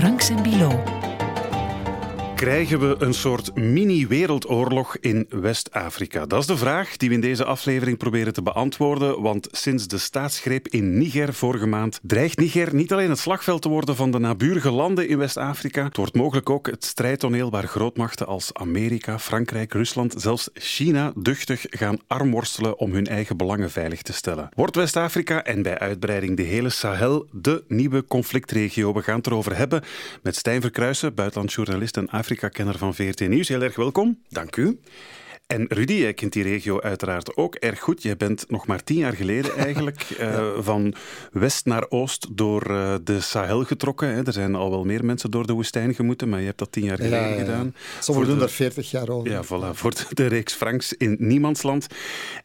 Franks 0.00 0.30
en 0.30 0.42
Bilo. 0.42 0.99
Krijgen 2.40 2.80
we 2.80 2.96
een 2.98 3.14
soort 3.14 3.54
mini-wereldoorlog 3.54 4.96
in 4.96 5.26
West-Afrika? 5.28 6.26
Dat 6.26 6.40
is 6.40 6.46
de 6.46 6.56
vraag 6.56 6.96
die 6.96 7.08
we 7.08 7.14
in 7.14 7.20
deze 7.20 7.44
aflevering 7.44 7.98
proberen 7.98 8.32
te 8.32 8.42
beantwoorden. 8.42 9.22
Want 9.22 9.48
sinds 9.50 9.88
de 9.88 9.98
staatsgreep 9.98 10.68
in 10.68 10.98
Niger 10.98 11.34
vorige 11.34 11.66
maand 11.66 12.00
dreigt 12.02 12.38
Niger 12.38 12.74
niet 12.74 12.92
alleen 12.92 13.10
het 13.10 13.18
slagveld 13.18 13.62
te 13.62 13.68
worden 13.68 13.96
van 13.96 14.10
de 14.10 14.18
naburige 14.18 14.70
landen 14.70 15.08
in 15.08 15.18
West-Afrika. 15.18 15.84
Het 15.84 15.96
wordt 15.96 16.14
mogelijk 16.14 16.50
ook 16.50 16.66
het 16.66 16.84
strijdtoneel 16.84 17.50
waar 17.50 17.66
grootmachten 17.66 18.26
als 18.26 18.54
Amerika, 18.54 19.18
Frankrijk, 19.18 19.72
Rusland, 19.72 20.14
zelfs 20.16 20.50
China 20.54 21.12
duchtig 21.16 21.66
gaan 21.70 21.98
armworstelen 22.06 22.78
om 22.78 22.92
hun 22.92 23.06
eigen 23.06 23.36
belangen 23.36 23.70
veilig 23.70 24.02
te 24.02 24.12
stellen. 24.12 24.48
Wordt 24.54 24.76
West-Afrika 24.76 25.44
en 25.44 25.62
bij 25.62 25.78
uitbreiding 25.78 26.36
de 26.36 26.42
hele 26.42 26.70
Sahel 26.70 27.26
de 27.32 27.64
nieuwe 27.68 28.04
conflictregio? 28.04 28.92
We 28.92 29.02
gaan 29.02 29.16
het 29.16 29.26
erover 29.26 29.56
hebben 29.56 29.82
met 30.22 30.36
Stijn 30.36 30.60
Verkruijsen, 30.60 31.14
buitenlandjournalist 31.14 31.96
en 31.96 32.08
Afrika 32.08 32.28
Afrika-kenner 32.30 32.78
van 32.78 32.94
VRT 32.94 33.28
Nieuws. 33.28 33.48
Heel 33.48 33.62
erg 33.62 33.76
welkom. 33.76 34.18
Dank 34.28 34.56
u. 34.56 34.80
En 35.46 35.66
Rudy, 35.68 35.92
jij 35.92 36.14
kent 36.14 36.32
die 36.32 36.42
regio 36.42 36.80
uiteraard 36.80 37.36
ook 37.36 37.54
erg 37.54 37.80
goed. 37.80 38.02
Je 38.02 38.16
bent 38.16 38.44
nog 38.48 38.66
maar 38.66 38.84
tien 38.84 38.96
jaar 38.96 39.12
geleden 39.12 39.56
eigenlijk 39.56 40.06
uh, 40.20 40.48
van 40.58 40.94
west 41.32 41.66
naar 41.66 41.86
oost 41.88 42.26
door 42.36 42.70
uh, 42.70 42.94
de 43.04 43.20
Sahel 43.20 43.64
getrokken. 43.64 44.14
Hè. 44.14 44.26
Er 44.26 44.32
zijn 44.32 44.54
al 44.54 44.70
wel 44.70 44.84
meer 44.84 45.04
mensen 45.04 45.30
door 45.30 45.46
de 45.46 45.52
woestijn 45.52 45.94
gemoeten, 45.94 46.28
maar 46.28 46.40
je 46.40 46.46
hebt 46.46 46.58
dat 46.58 46.72
tien 46.72 46.84
jaar 46.84 46.96
geleden 46.96 47.18
ja, 47.18 47.26
ja, 47.26 47.38
gedaan. 47.38 47.74
Sommigen 48.00 48.30
doen 48.30 48.38
daar 48.38 48.50
veertig 48.50 48.90
jaar 48.90 49.08
over. 49.08 49.30
Ja, 49.30 49.44
voilà, 49.44 49.74
voor 49.74 49.92
de 50.12 50.26
reeks 50.26 50.54
Franks 50.54 50.92
in 50.92 51.16
Niemandsland. 51.18 51.86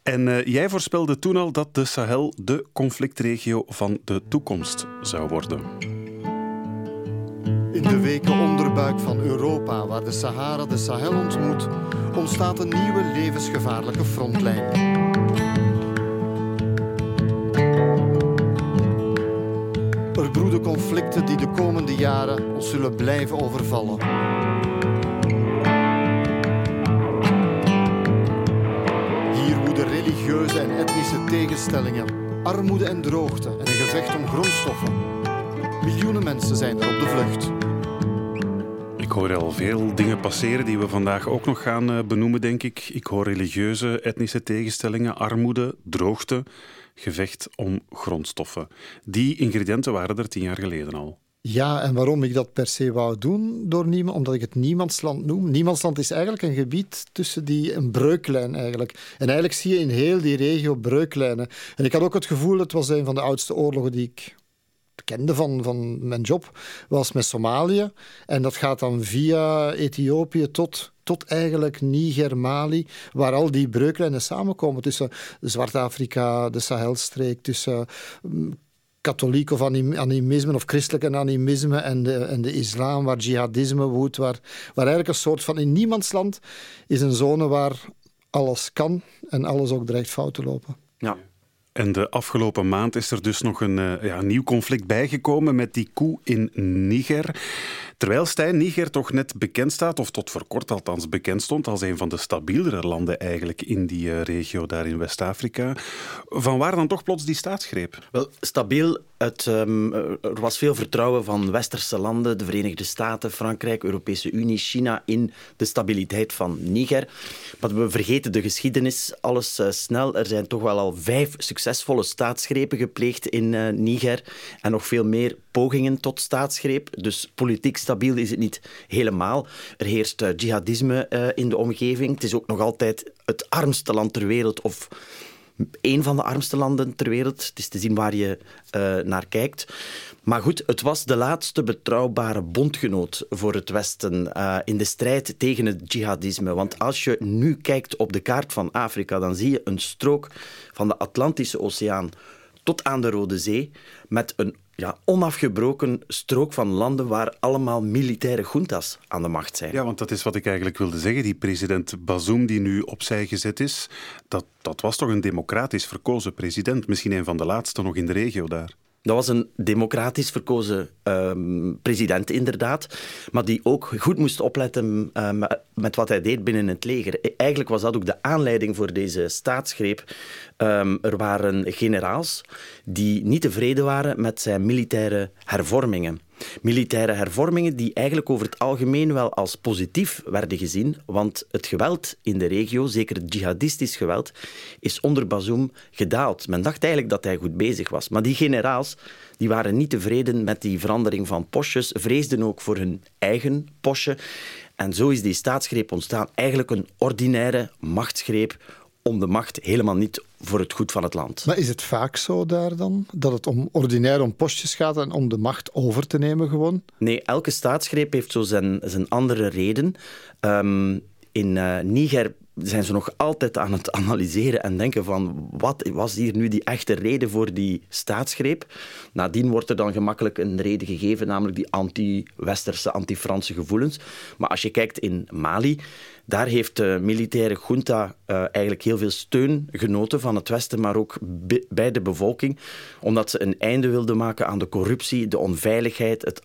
En 0.02 0.26
uh, 0.26 0.44
jij 0.44 0.68
voorspelde 0.68 1.18
toen 1.18 1.36
al 1.36 1.52
dat 1.52 1.74
de 1.74 1.84
Sahel 1.84 2.34
de 2.42 2.66
conflictregio 2.72 3.64
van 3.66 3.98
de 4.04 4.22
toekomst 4.28 4.86
zou 5.02 5.28
worden. 5.28 6.05
In 7.72 7.82
de 7.82 8.00
weken 8.00 8.38
onderbuik 8.38 9.00
van 9.00 9.20
Europa, 9.20 9.86
waar 9.86 10.04
de 10.04 10.10
Sahara 10.10 10.66
de 10.66 10.76
Sahel 10.76 11.12
ontmoet, 11.12 11.68
ontstaat 12.16 12.58
een 12.58 12.68
nieuwe 12.68 13.10
levensgevaarlijke 13.14 14.04
frontlijn. 14.04 14.94
Er 20.14 20.30
broeden 20.30 20.62
conflicten 20.62 21.26
die 21.26 21.36
de 21.36 21.48
komende 21.48 21.94
jaren 21.94 22.54
ons 22.54 22.70
zullen 22.70 22.94
blijven 22.94 23.40
overvallen. 23.42 23.98
Hier 29.34 29.56
woeden 29.64 29.88
religieuze 29.88 30.60
en 30.60 30.70
etnische 30.76 31.24
tegenstellingen, 31.24 32.06
armoede 32.42 32.84
en 32.84 33.02
droogte 33.02 33.48
en 33.48 33.60
een 33.60 33.66
gevecht 33.66 34.16
om 34.16 34.26
grondstoffen. 34.26 34.92
Miljoenen 35.84 36.24
mensen 36.24 36.56
zijn 36.56 36.80
er 36.80 36.88
op 36.88 37.00
de 37.00 37.06
vlucht. 37.06 37.55
Hoor 39.16 39.36
al 39.36 39.52
veel 39.52 39.94
dingen 39.94 40.20
passeren 40.20 40.64
die 40.64 40.78
we 40.78 40.88
vandaag 40.88 41.28
ook 41.28 41.46
nog 41.46 41.62
gaan 41.62 41.90
eh, 41.90 42.04
benoemen, 42.04 42.40
denk 42.40 42.62
ik. 42.62 42.88
Ik 42.92 43.06
hoor 43.06 43.24
religieuze, 43.24 44.00
etnische 44.00 44.42
tegenstellingen, 44.42 45.16
armoede, 45.16 45.74
droogte, 45.82 46.42
gevecht 46.94 47.48
om 47.54 47.80
grondstoffen. 47.90 48.68
Die 49.04 49.36
ingrediënten 49.36 49.92
waren 49.92 50.18
er 50.18 50.28
tien 50.28 50.42
jaar 50.42 50.56
geleden 50.56 50.94
al. 50.94 51.18
Ja, 51.40 51.82
en 51.82 51.94
waarom 51.94 52.22
ik 52.22 52.34
dat 52.34 52.52
per 52.52 52.66
se 52.66 52.92
wou 52.92 53.18
doen 53.18 53.62
door 53.68 53.86
niemand, 53.86 54.16
omdat 54.16 54.34
ik 54.34 54.40
het 54.40 54.54
niemandsland 54.54 55.26
noem. 55.26 55.50
Niemandsland 55.50 55.98
is 55.98 56.10
eigenlijk 56.10 56.42
een 56.42 56.54
gebied 56.54 57.04
tussen 57.12 57.44
die, 57.44 57.74
een 57.74 57.90
breuklijn 57.90 58.54
eigenlijk. 58.54 59.14
En 59.18 59.26
eigenlijk 59.26 59.54
zie 59.54 59.74
je 59.74 59.80
in 59.80 59.88
heel 59.88 60.20
die 60.20 60.36
regio 60.36 60.74
breuklijnen. 60.74 61.48
En 61.76 61.84
ik 61.84 61.92
had 61.92 62.02
ook 62.02 62.14
het 62.14 62.26
gevoel, 62.26 62.58
het 62.58 62.72
was 62.72 62.88
een 62.88 63.04
van 63.04 63.14
de 63.14 63.20
oudste 63.20 63.54
oorlogen 63.54 63.92
die 63.92 64.12
ik 64.14 64.34
kende 65.04 65.34
van, 65.34 65.62
van 65.62 66.08
mijn 66.08 66.20
job, 66.20 66.58
was 66.88 67.12
met 67.12 67.24
Somalië. 67.24 67.90
En 68.26 68.42
dat 68.42 68.56
gaat 68.56 68.78
dan 68.78 69.02
via 69.02 69.72
Ethiopië 69.72 70.50
tot 70.50 70.94
tot 71.06 71.24
eigenlijk 71.24 71.80
Niger, 71.80 72.36
Mali, 72.36 72.86
waar 73.12 73.32
al 73.32 73.50
die 73.50 73.68
breuklijnen 73.68 74.22
samenkomen 74.22 74.82
tussen 74.82 75.10
Zwart-Afrika, 75.40 76.50
de 76.50 76.60
Sahelstreek, 76.60 77.42
tussen 77.42 77.86
mm, 78.22 78.58
katholiek 79.00 79.50
of 79.50 79.62
animisme 79.62 80.54
of 80.54 80.62
christelijke 80.66 81.16
animisme 81.16 81.78
en 81.78 82.02
de, 82.02 82.14
en 82.14 82.42
de 82.42 82.52
islam, 82.52 83.04
waar 83.04 83.16
jihadisme 83.16 83.84
woedt, 83.84 84.16
waar, 84.16 84.40
waar 84.74 84.86
eigenlijk 84.86 85.08
een 85.08 85.14
soort 85.14 85.44
van 85.44 85.58
in 85.58 85.72
niemandsland 85.72 86.38
is 86.86 87.00
een 87.00 87.12
zone 87.12 87.48
waar 87.48 87.84
alles 88.30 88.72
kan 88.72 89.02
en 89.28 89.44
alles 89.44 89.70
ook 89.70 89.86
dreigt 89.86 90.10
fout 90.10 90.34
te 90.34 90.42
lopen. 90.42 90.76
Ja. 90.98 91.16
En 91.76 91.92
de 91.92 92.10
afgelopen 92.10 92.68
maand 92.68 92.96
is 92.96 93.10
er 93.10 93.22
dus 93.22 93.40
nog 93.40 93.60
een 93.60 93.78
uh, 93.78 94.02
ja, 94.02 94.22
nieuw 94.22 94.42
conflict 94.42 94.86
bijgekomen 94.86 95.54
met 95.54 95.74
die 95.74 95.88
koe 95.92 96.18
in 96.22 96.50
Niger. 96.86 97.40
Terwijl 97.96 98.26
Stijn 98.26 98.56
Niger 98.56 98.90
toch 98.90 99.12
net 99.12 99.32
bekend 99.36 99.72
staat, 99.72 99.98
of 99.98 100.10
tot 100.10 100.30
voor 100.30 100.44
kort 100.48 100.70
althans 100.70 101.08
bekend 101.08 101.42
stond, 101.42 101.68
als 101.68 101.80
een 101.80 101.96
van 101.96 102.08
de 102.08 102.16
stabielere 102.16 102.80
landen 102.80 103.18
eigenlijk 103.18 103.62
in 103.62 103.86
die 103.86 104.06
uh, 104.06 104.22
regio 104.22 104.66
daar 104.66 104.86
in 104.86 104.98
West-Afrika. 104.98 105.76
Van 106.24 106.58
waar 106.58 106.74
dan 106.74 106.88
toch 106.88 107.02
plots 107.02 107.24
die 107.24 107.34
staatsgreep? 107.34 108.08
Wel, 108.12 108.30
stabiel. 108.40 108.98
Het, 109.16 109.46
um, 109.46 109.92
er 109.94 110.40
was 110.40 110.58
veel 110.58 110.74
vertrouwen 110.74 111.24
van 111.24 111.50
westerse 111.50 111.98
landen, 111.98 112.38
de 112.38 112.44
Verenigde 112.44 112.84
Staten, 112.84 113.30
Frankrijk, 113.30 113.84
Europese 113.84 114.30
Unie, 114.30 114.58
China 114.58 115.02
in 115.04 115.32
de 115.56 115.64
stabiliteit 115.64 116.32
van 116.32 116.58
Niger. 116.60 117.08
Maar 117.60 117.74
we 117.74 117.90
vergeten 117.90 118.32
de 118.32 118.42
geschiedenis, 118.42 119.14
alles 119.20 119.58
uh, 119.58 119.66
snel. 119.70 120.14
Er 120.14 120.26
zijn 120.26 120.46
toch 120.46 120.62
wel 120.62 120.78
al 120.78 120.94
vijf 120.96 121.34
succesvolle 121.66 122.02
staatsgrepen 122.02 122.78
gepleegd 122.78 123.26
in 123.26 123.52
uh, 123.52 123.68
Niger 123.68 124.22
en 124.60 124.70
nog 124.70 124.86
veel 124.86 125.04
meer 125.04 125.36
pogingen 125.50 126.00
tot 126.00 126.20
staatsgreep. 126.20 127.02
Dus 127.02 127.32
politiek 127.34 127.76
stabiel 127.76 128.16
is 128.16 128.30
het 128.30 128.38
niet 128.38 128.60
helemaal. 128.86 129.46
Er 129.76 129.86
heerst 129.86 130.22
uh, 130.22 130.28
jihadisme 130.36 131.06
uh, 131.10 131.28
in 131.34 131.48
de 131.48 131.56
omgeving. 131.56 132.14
Het 132.14 132.24
is 132.24 132.34
ook 132.34 132.46
nog 132.46 132.60
altijd 132.60 133.10
het 133.24 133.50
armste 133.50 133.92
land 133.92 134.12
ter 134.12 134.26
wereld, 134.26 134.60
of 134.60 134.88
een 135.80 136.02
van 136.02 136.16
de 136.16 136.22
armste 136.22 136.56
landen 136.56 136.94
ter 136.94 137.08
wereld. 137.08 137.46
Het 137.46 137.58
is 137.58 137.68
te 137.68 137.78
zien 137.78 137.94
waar 137.94 138.14
je 138.14 138.38
uh, 138.76 138.96
naar 139.04 139.26
kijkt. 139.26 139.74
Maar 140.22 140.42
goed, 140.42 140.62
het 140.66 140.80
was 140.80 141.04
de 141.04 141.16
laatste 141.16 141.62
betrouwbare 141.62 142.42
bondgenoot 142.42 143.26
voor 143.30 143.54
het 143.54 143.70
Westen 143.70 144.30
uh, 144.36 144.58
in 144.64 144.76
de 144.76 144.84
strijd 144.84 145.38
tegen 145.38 145.66
het 145.66 145.92
jihadisme. 145.92 146.54
Want 146.54 146.78
als 146.78 147.04
je 147.04 147.16
nu 147.20 147.56
kijkt 147.56 147.96
op 147.96 148.12
de 148.12 148.20
kaart 148.20 148.52
van 148.52 148.70
Afrika, 148.70 149.18
dan 149.18 149.36
zie 149.36 149.50
je 149.50 149.60
een 149.64 149.78
strook 149.78 150.30
van 150.72 150.88
de 150.88 150.98
Atlantische 150.98 151.60
Oceaan 151.60 152.10
tot 152.62 152.84
aan 152.84 153.00
de 153.00 153.10
Rode 153.10 153.38
Zee 153.38 153.70
met 154.08 154.32
een 154.36 154.56
ja, 154.76 154.98
onafgebroken 155.04 156.00
strook 156.06 156.52
van 156.52 156.68
landen 156.68 157.06
waar 157.06 157.36
allemaal 157.40 157.82
militaire 157.82 158.46
juntas 158.52 158.98
aan 159.08 159.22
de 159.22 159.28
macht 159.28 159.56
zijn. 159.56 159.72
Ja, 159.72 159.84
want 159.84 159.98
dat 159.98 160.10
is 160.10 160.22
wat 160.22 160.34
ik 160.34 160.46
eigenlijk 160.46 160.78
wilde 160.78 160.98
zeggen. 160.98 161.22
Die 161.22 161.34
president 161.34 162.04
Bazoum 162.04 162.46
die 162.46 162.60
nu 162.60 162.80
opzij 162.80 163.26
gezet 163.26 163.60
is, 163.60 163.88
dat, 164.28 164.44
dat 164.62 164.80
was 164.80 164.96
toch 164.96 165.08
een 165.08 165.20
democratisch 165.20 165.86
verkozen 165.86 166.34
president. 166.34 166.86
Misschien 166.86 167.12
een 167.12 167.24
van 167.24 167.36
de 167.36 167.44
laatste 167.44 167.82
nog 167.82 167.96
in 167.96 168.06
de 168.06 168.12
regio 168.12 168.46
daar. 168.46 168.74
Dat 169.06 169.16
was 169.16 169.28
een 169.28 169.50
democratisch 169.56 170.30
verkozen 170.30 170.88
uh, 171.04 171.30
president, 171.82 172.30
inderdaad. 172.30 172.98
Maar 173.32 173.44
die 173.44 173.60
ook 173.62 173.92
goed 173.98 174.18
moest 174.18 174.40
opletten 174.40 175.10
uh, 175.14 175.30
met 175.74 175.96
wat 175.96 176.08
hij 176.08 176.20
deed 176.20 176.44
binnen 176.44 176.68
het 176.68 176.84
leger. 176.84 177.18
Eigenlijk 177.36 177.68
was 177.70 177.82
dat 177.82 177.96
ook 177.96 178.06
de 178.06 178.22
aanleiding 178.22 178.76
voor 178.76 178.92
deze 178.92 179.28
staatsgreep. 179.28 180.04
Um, 180.56 180.98
er 181.02 181.16
waren 181.16 181.72
generaals 181.72 182.40
die 182.84 183.24
niet 183.24 183.40
tevreden 183.40 183.84
waren 183.84 184.20
met 184.20 184.40
zijn 184.40 184.66
militaire 184.66 185.30
hervormingen. 185.44 186.20
Militaire 186.62 187.12
hervormingen 187.12 187.76
die 187.76 187.94
eigenlijk 187.94 188.30
over 188.30 188.46
het 188.46 188.58
algemeen 188.58 189.12
wel 189.12 189.32
als 189.34 189.54
positief 189.54 190.22
werden 190.24 190.58
gezien, 190.58 190.96
want 191.06 191.44
het 191.50 191.66
geweld 191.66 192.16
in 192.22 192.38
de 192.38 192.46
regio, 192.46 192.86
zeker 192.86 193.16
het 193.16 193.34
jihadistisch 193.34 193.96
geweld, 193.96 194.32
is 194.80 195.00
onder 195.00 195.26
Bazoum 195.26 195.70
gedaald. 195.90 196.48
Men 196.48 196.62
dacht 196.62 196.82
eigenlijk 196.82 197.12
dat 197.12 197.24
hij 197.24 197.36
goed 197.36 197.56
bezig 197.56 197.88
was. 197.88 198.08
Maar 198.08 198.22
die 198.22 198.34
generaals 198.34 198.96
die 199.36 199.48
waren 199.48 199.76
niet 199.76 199.90
tevreden 199.90 200.44
met 200.44 200.62
die 200.62 200.80
verandering 200.80 201.26
van 201.26 201.48
postjes, 201.48 201.92
vreesden 201.94 202.42
ook 202.42 202.60
voor 202.60 202.76
hun 202.76 203.02
eigen 203.18 203.66
postje. 203.80 204.16
En 204.74 204.92
zo 204.92 205.08
is 205.08 205.22
die 205.22 205.32
staatsgreep 205.32 205.92
ontstaan. 205.92 206.28
Eigenlijk 206.34 206.70
een 206.70 206.88
ordinaire 206.98 207.70
machtsgreep 207.78 208.56
om 209.02 209.20
de 209.20 209.26
macht, 209.26 209.58
helemaal 209.62 209.94
niet 209.94 210.24
voor 210.40 210.58
het 210.58 210.72
goed 210.72 210.92
van 210.92 211.02
het 211.02 211.14
land. 211.14 211.46
Maar 211.46 211.58
is 211.58 211.68
het 211.68 211.82
vaak 211.82 212.16
zo 212.16 212.46
daar 212.46 212.76
dan? 212.76 213.06
Dat 213.12 213.32
het 213.32 213.46
om 213.46 213.68
ordinair 213.72 214.20
om 214.20 214.34
postjes 214.34 214.74
gaat 214.74 214.96
en 214.96 215.10
om 215.10 215.28
de 215.28 215.38
macht 215.38 215.74
over 215.74 216.06
te 216.06 216.18
nemen 216.18 216.48
gewoon? 216.48 216.82
Nee, 216.98 217.22
elke 217.22 217.50
staatsgreep 217.50 218.12
heeft 218.12 218.32
zo 218.32 218.42
zijn, 218.42 218.80
zijn 218.82 219.08
andere 219.08 219.46
reden. 219.46 219.94
Um, 220.40 221.02
in 221.32 221.56
uh, 221.56 221.78
Niger 221.80 222.34
zijn 222.62 222.84
ze 222.84 222.92
nog 222.92 223.10
altijd 223.16 223.58
aan 223.58 223.72
het 223.72 223.92
analyseren 223.92 224.62
en 224.62 224.76
denken 224.76 225.04
van 225.04 225.48
wat 225.50 225.90
was 225.92 226.14
hier 226.14 226.36
nu 226.36 226.48
die 226.48 226.64
echte 226.64 226.92
reden 226.92 227.30
voor 227.30 227.54
die 227.54 227.82
staatsgreep. 227.88 228.66
Nadien 229.12 229.50
wordt 229.50 229.70
er 229.70 229.76
dan 229.76 229.92
gemakkelijk 229.92 230.38
een 230.38 230.60
reden 230.60 230.86
gegeven, 230.86 231.26
namelijk 231.26 231.56
die 231.56 231.70
anti-westerse, 231.70 232.90
anti-Franse 232.92 233.54
gevoelens. 233.54 233.98
Maar 234.38 234.48
als 234.48 234.62
je 234.62 234.70
kijkt 234.70 234.98
in 234.98 235.28
Mali, 235.30 235.80
daar 236.24 236.46
heeft 236.46 236.76
de 236.76 236.98
militaire 237.00 237.58
junta 237.68 238.14
uh, 238.26 238.36
eigenlijk 238.36 238.82
heel 238.82 238.98
veel 238.98 239.10
steun 239.10 239.68
genoten 239.70 240.20
van 240.20 240.34
het 240.34 240.48
Westen, 240.48 240.80
maar 240.80 240.96
ook 240.96 241.18
bij 241.68 241.90
de 241.90 242.00
bevolking, 242.00 242.58
omdat 243.00 243.30
ze 243.30 243.42
een 243.42 243.58
einde 243.58 243.88
wilden 243.88 244.16
maken 244.16 244.46
aan 244.46 244.58
de 244.58 244.68
corruptie, 244.68 245.28
de 245.28 245.38
onveiligheid, 245.38 246.24
het 246.24 246.40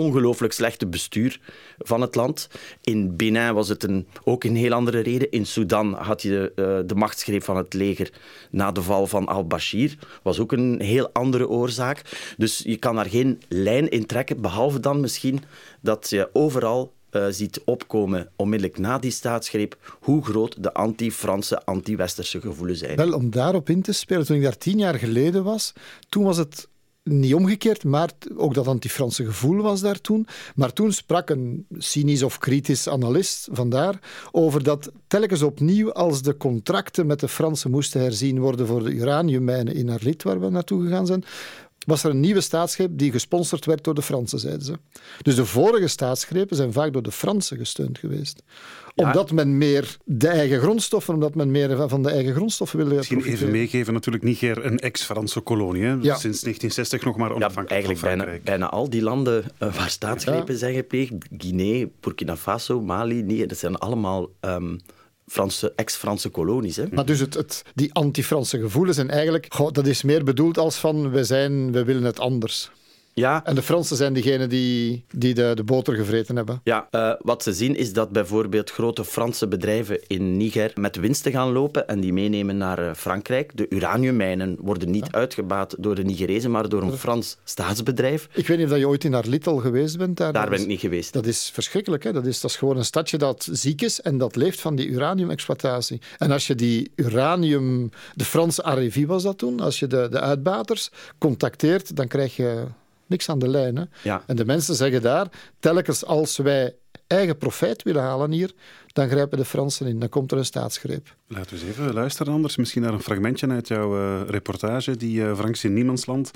ongelooflijk 0.00 0.52
slechte 0.52 0.86
bestuur 0.86 1.40
van 1.78 2.00
het 2.00 2.14
land. 2.14 2.48
In 2.80 3.16
Benin 3.16 3.54
was 3.54 3.68
het 3.68 3.82
een, 3.82 4.06
ook 4.24 4.44
een 4.44 4.56
heel 4.56 4.72
andere 4.72 5.00
reden. 5.00 5.30
In 5.30 5.46
Sudan 5.46 5.92
had 5.92 6.22
je 6.22 6.28
de, 6.28 6.62
uh, 6.62 6.88
de 6.88 6.94
machtsgreep 6.94 7.42
van 7.42 7.56
het 7.56 7.74
leger 7.74 8.12
na 8.50 8.72
de 8.72 8.82
val 8.82 9.06
van 9.06 9.26
al-Bashir. 9.26 9.98
was 10.22 10.38
ook 10.38 10.52
een 10.52 10.80
heel 10.80 11.10
andere 11.12 11.48
oorzaak. 11.48 12.02
Dus 12.36 12.58
je 12.64 12.76
kan 12.76 12.94
daar 12.94 13.08
geen 13.08 13.42
lijn 13.48 13.88
in 13.88 14.06
trekken, 14.06 14.40
behalve 14.40 14.80
dan 14.80 15.00
misschien 15.00 15.40
dat 15.80 16.10
je 16.10 16.28
overal 16.32 16.92
uh, 17.10 17.26
ziet 17.30 17.62
opkomen 17.64 18.28
onmiddellijk 18.36 18.78
na 18.78 18.98
die 18.98 19.10
staatsgreep 19.10 19.96
hoe 20.00 20.24
groot 20.24 20.62
de 20.62 20.72
anti-Franse, 20.72 21.64
anti-Westerse 21.64 22.40
gevoelens 22.40 22.78
zijn. 22.78 22.96
Wel, 22.96 23.12
om 23.12 23.30
daarop 23.30 23.70
in 23.70 23.82
te 23.82 23.92
spelen, 23.92 24.26
toen 24.26 24.36
ik 24.36 24.42
daar 24.42 24.58
tien 24.58 24.78
jaar 24.78 24.98
geleden 24.98 25.44
was, 25.44 25.72
toen 26.08 26.24
was 26.24 26.36
het 26.36 26.68
niet 27.08 27.34
omgekeerd, 27.34 27.84
maar 27.84 28.10
ook 28.36 28.54
dat 28.54 28.66
anti-Franse 28.66 29.24
gevoel 29.24 29.62
was 29.62 29.80
daar 29.80 30.00
toen. 30.00 30.26
Maar 30.54 30.72
toen 30.72 30.92
sprak 30.92 31.30
een 31.30 31.66
cynisch 31.78 32.22
of 32.22 32.38
kritisch 32.38 32.88
analist 32.88 33.48
vandaar 33.52 33.98
over 34.32 34.62
dat 34.62 34.92
telkens 35.06 35.42
opnieuw 35.42 35.92
als 35.92 36.22
de 36.22 36.36
contracten 36.36 37.06
met 37.06 37.20
de 37.20 37.28
Fransen 37.28 37.70
moesten 37.70 38.00
herzien 38.00 38.40
worden 38.40 38.66
voor 38.66 38.84
de 38.84 38.90
uraniummijnen 38.90 39.74
in 39.74 39.90
Arlit, 39.90 40.22
waar 40.22 40.40
we 40.40 40.48
naartoe 40.48 40.82
gegaan 40.82 41.06
zijn, 41.06 41.24
was 41.86 42.04
er 42.04 42.10
een 42.10 42.20
nieuwe 42.20 42.40
staatsgreep 42.40 42.90
die 42.92 43.10
gesponsord 43.10 43.64
werd 43.64 43.84
door 43.84 43.94
de 43.94 44.02
Fransen, 44.02 44.38
zeiden 44.38 44.64
ze. 44.64 44.78
Dus 45.22 45.34
de 45.34 45.44
vorige 45.44 45.88
staatsgrepen 45.88 46.56
zijn 46.56 46.72
vaak 46.72 46.92
door 46.92 47.02
de 47.02 47.12
Fransen 47.12 47.56
gesteund 47.56 47.98
geweest. 47.98 48.42
Omdat 48.94 49.32
men 49.32 49.58
meer 49.58 49.96
de 50.04 50.28
eigen 50.28 50.60
grondstoffen, 50.60 51.14
omdat 51.14 51.34
men 51.34 51.50
meer 51.50 51.88
van 51.88 52.02
de 52.02 52.10
eigen 52.10 52.34
grondstoffen 52.34 52.78
wilde 52.78 52.94
Misschien 52.94 53.24
even 53.24 53.50
meegeven, 53.50 53.92
natuurlijk 53.92 54.24
Niger 54.24 54.64
een 54.64 54.78
ex-Franse 54.78 55.40
kolonie. 55.40 55.82
Hè? 55.82 55.88
Ja. 55.88 56.16
Sinds 56.16 56.40
1960 56.40 57.04
nog 57.04 57.16
maar 57.16 57.32
onafhankelijk 57.32 57.68
ja, 57.68 57.74
Eigenlijk 57.74 58.00
bijna, 58.00 58.38
bijna, 58.44 58.68
al 58.68 58.90
die 58.90 59.02
landen 59.02 59.44
uh, 59.62 59.74
waar 59.74 59.90
staatsgrepen 59.90 60.58
zijn 60.58 60.74
gepleegd, 60.74 61.12
Guinea, 61.38 61.86
Burkina 62.00 62.36
Faso, 62.36 62.80
Mali, 62.80 63.22
nee, 63.22 63.46
dat 63.46 63.58
zijn 63.58 63.76
allemaal... 63.76 64.28
Um, 64.40 64.80
Franse, 65.26 65.72
ex-Franse 65.76 66.28
kolonies. 66.28 66.76
Hè. 66.76 66.84
Maar 66.90 67.04
dus 67.04 67.20
het, 67.20 67.34
het, 67.34 67.62
die 67.74 67.94
anti-Franse 67.94 68.58
gevoelens 68.58 68.96
zijn 68.96 69.10
eigenlijk, 69.10 69.56
dat 69.72 69.86
is 69.86 70.02
meer 70.02 70.24
bedoeld 70.24 70.58
als 70.58 70.76
van 70.76 71.10
we, 71.10 71.24
zijn, 71.24 71.72
we 71.72 71.84
willen 71.84 72.04
het 72.04 72.20
anders. 72.20 72.70
Ja. 73.20 73.44
En 73.44 73.54
de 73.54 73.62
Fransen 73.62 73.96
zijn 73.96 74.12
diegenen 74.12 74.48
die, 74.48 75.04
die 75.10 75.34
de, 75.34 75.52
de 75.54 75.64
boter 75.64 75.94
gevreten 75.94 76.36
hebben. 76.36 76.60
Ja, 76.64 76.88
uh, 76.90 77.12
wat 77.18 77.42
ze 77.42 77.52
zien 77.52 77.76
is 77.76 77.92
dat 77.92 78.10
bijvoorbeeld 78.10 78.70
grote 78.70 79.04
Franse 79.04 79.48
bedrijven 79.48 80.00
in 80.06 80.36
Niger 80.36 80.72
met 80.74 80.96
winsten 80.96 81.32
gaan 81.32 81.52
lopen 81.52 81.88
en 81.88 82.00
die 82.00 82.12
meenemen 82.12 82.56
naar 82.56 82.78
uh, 82.78 82.94
Frankrijk. 82.94 83.56
De 83.56 83.66
uraniummijnen 83.68 84.56
worden 84.60 84.90
niet 84.90 85.08
ja. 85.10 85.18
uitgebaat 85.18 85.74
door 85.78 85.94
de 85.94 86.04
Nigerezen, 86.04 86.50
maar 86.50 86.68
door 86.68 86.82
een 86.82 86.96
Frans 86.96 87.36
staatsbedrijf. 87.44 88.28
Ik 88.32 88.46
weet 88.46 88.58
niet 88.58 88.70
of 88.70 88.78
je 88.78 88.88
ooit 88.88 89.04
in 89.04 89.14
Arlit 89.14 89.46
al 89.46 89.56
geweest 89.56 89.98
bent. 89.98 90.16
Daar, 90.16 90.32
daar 90.32 90.50
ben 90.50 90.60
ik 90.60 90.66
niet 90.66 90.80
geweest. 90.80 91.12
Dat 91.12 91.26
is 91.26 91.50
verschrikkelijk. 91.52 92.04
Hè? 92.04 92.12
Dat, 92.12 92.26
is, 92.26 92.40
dat 92.40 92.50
is 92.50 92.56
gewoon 92.56 92.76
een 92.76 92.84
stadje 92.84 93.18
dat 93.18 93.48
ziek 93.52 93.82
is 93.82 94.00
en 94.00 94.18
dat 94.18 94.36
leeft 94.36 94.60
van 94.60 94.76
die 94.76 94.88
uraniumexploitatie. 94.88 96.00
En 96.18 96.30
als 96.30 96.46
je 96.46 96.54
die 96.54 96.90
uranium... 96.94 97.90
De 98.14 98.24
Franse 98.24 98.62
Arrivie 98.62 99.06
was 99.06 99.22
dat 99.22 99.38
toen. 99.38 99.60
Als 99.60 99.78
je 99.78 99.86
de, 99.86 100.08
de 100.10 100.20
uitbaters 100.20 100.90
contacteert, 101.18 101.96
dan 101.96 102.08
krijg 102.08 102.36
je 102.36 102.64
niks 103.06 103.28
aan 103.28 103.38
de 103.38 103.48
lijn. 103.48 103.90
Ja. 104.02 104.22
En 104.26 104.36
de 104.36 104.44
mensen 104.44 104.74
zeggen 104.74 105.02
daar, 105.02 105.26
telkens 105.60 106.04
als 106.04 106.36
wij 106.36 106.74
eigen 107.06 107.36
profijt 107.36 107.82
willen 107.82 108.02
halen 108.02 108.30
hier, 108.30 108.52
dan 108.86 109.08
grijpen 109.08 109.38
de 109.38 109.44
Fransen 109.44 109.86
in. 109.86 109.98
Dan 109.98 110.08
komt 110.08 110.32
er 110.32 110.38
een 110.38 110.44
staatsgreep. 110.44 111.14
Laten 111.26 111.56
we 111.56 111.60
eens 111.60 111.70
even 111.70 111.94
luisteren 111.94 112.32
anders. 112.32 112.56
Misschien 112.56 112.82
naar 112.82 112.92
een 112.92 113.02
fragmentje 113.02 113.48
uit 113.48 113.68
jouw 113.68 113.98
uh, 113.98 114.20
reportage, 114.28 114.96
die 114.96 115.20
uh, 115.20 115.36
Franks 115.36 115.64
in 115.64 115.72
Niemandsland. 115.72 116.30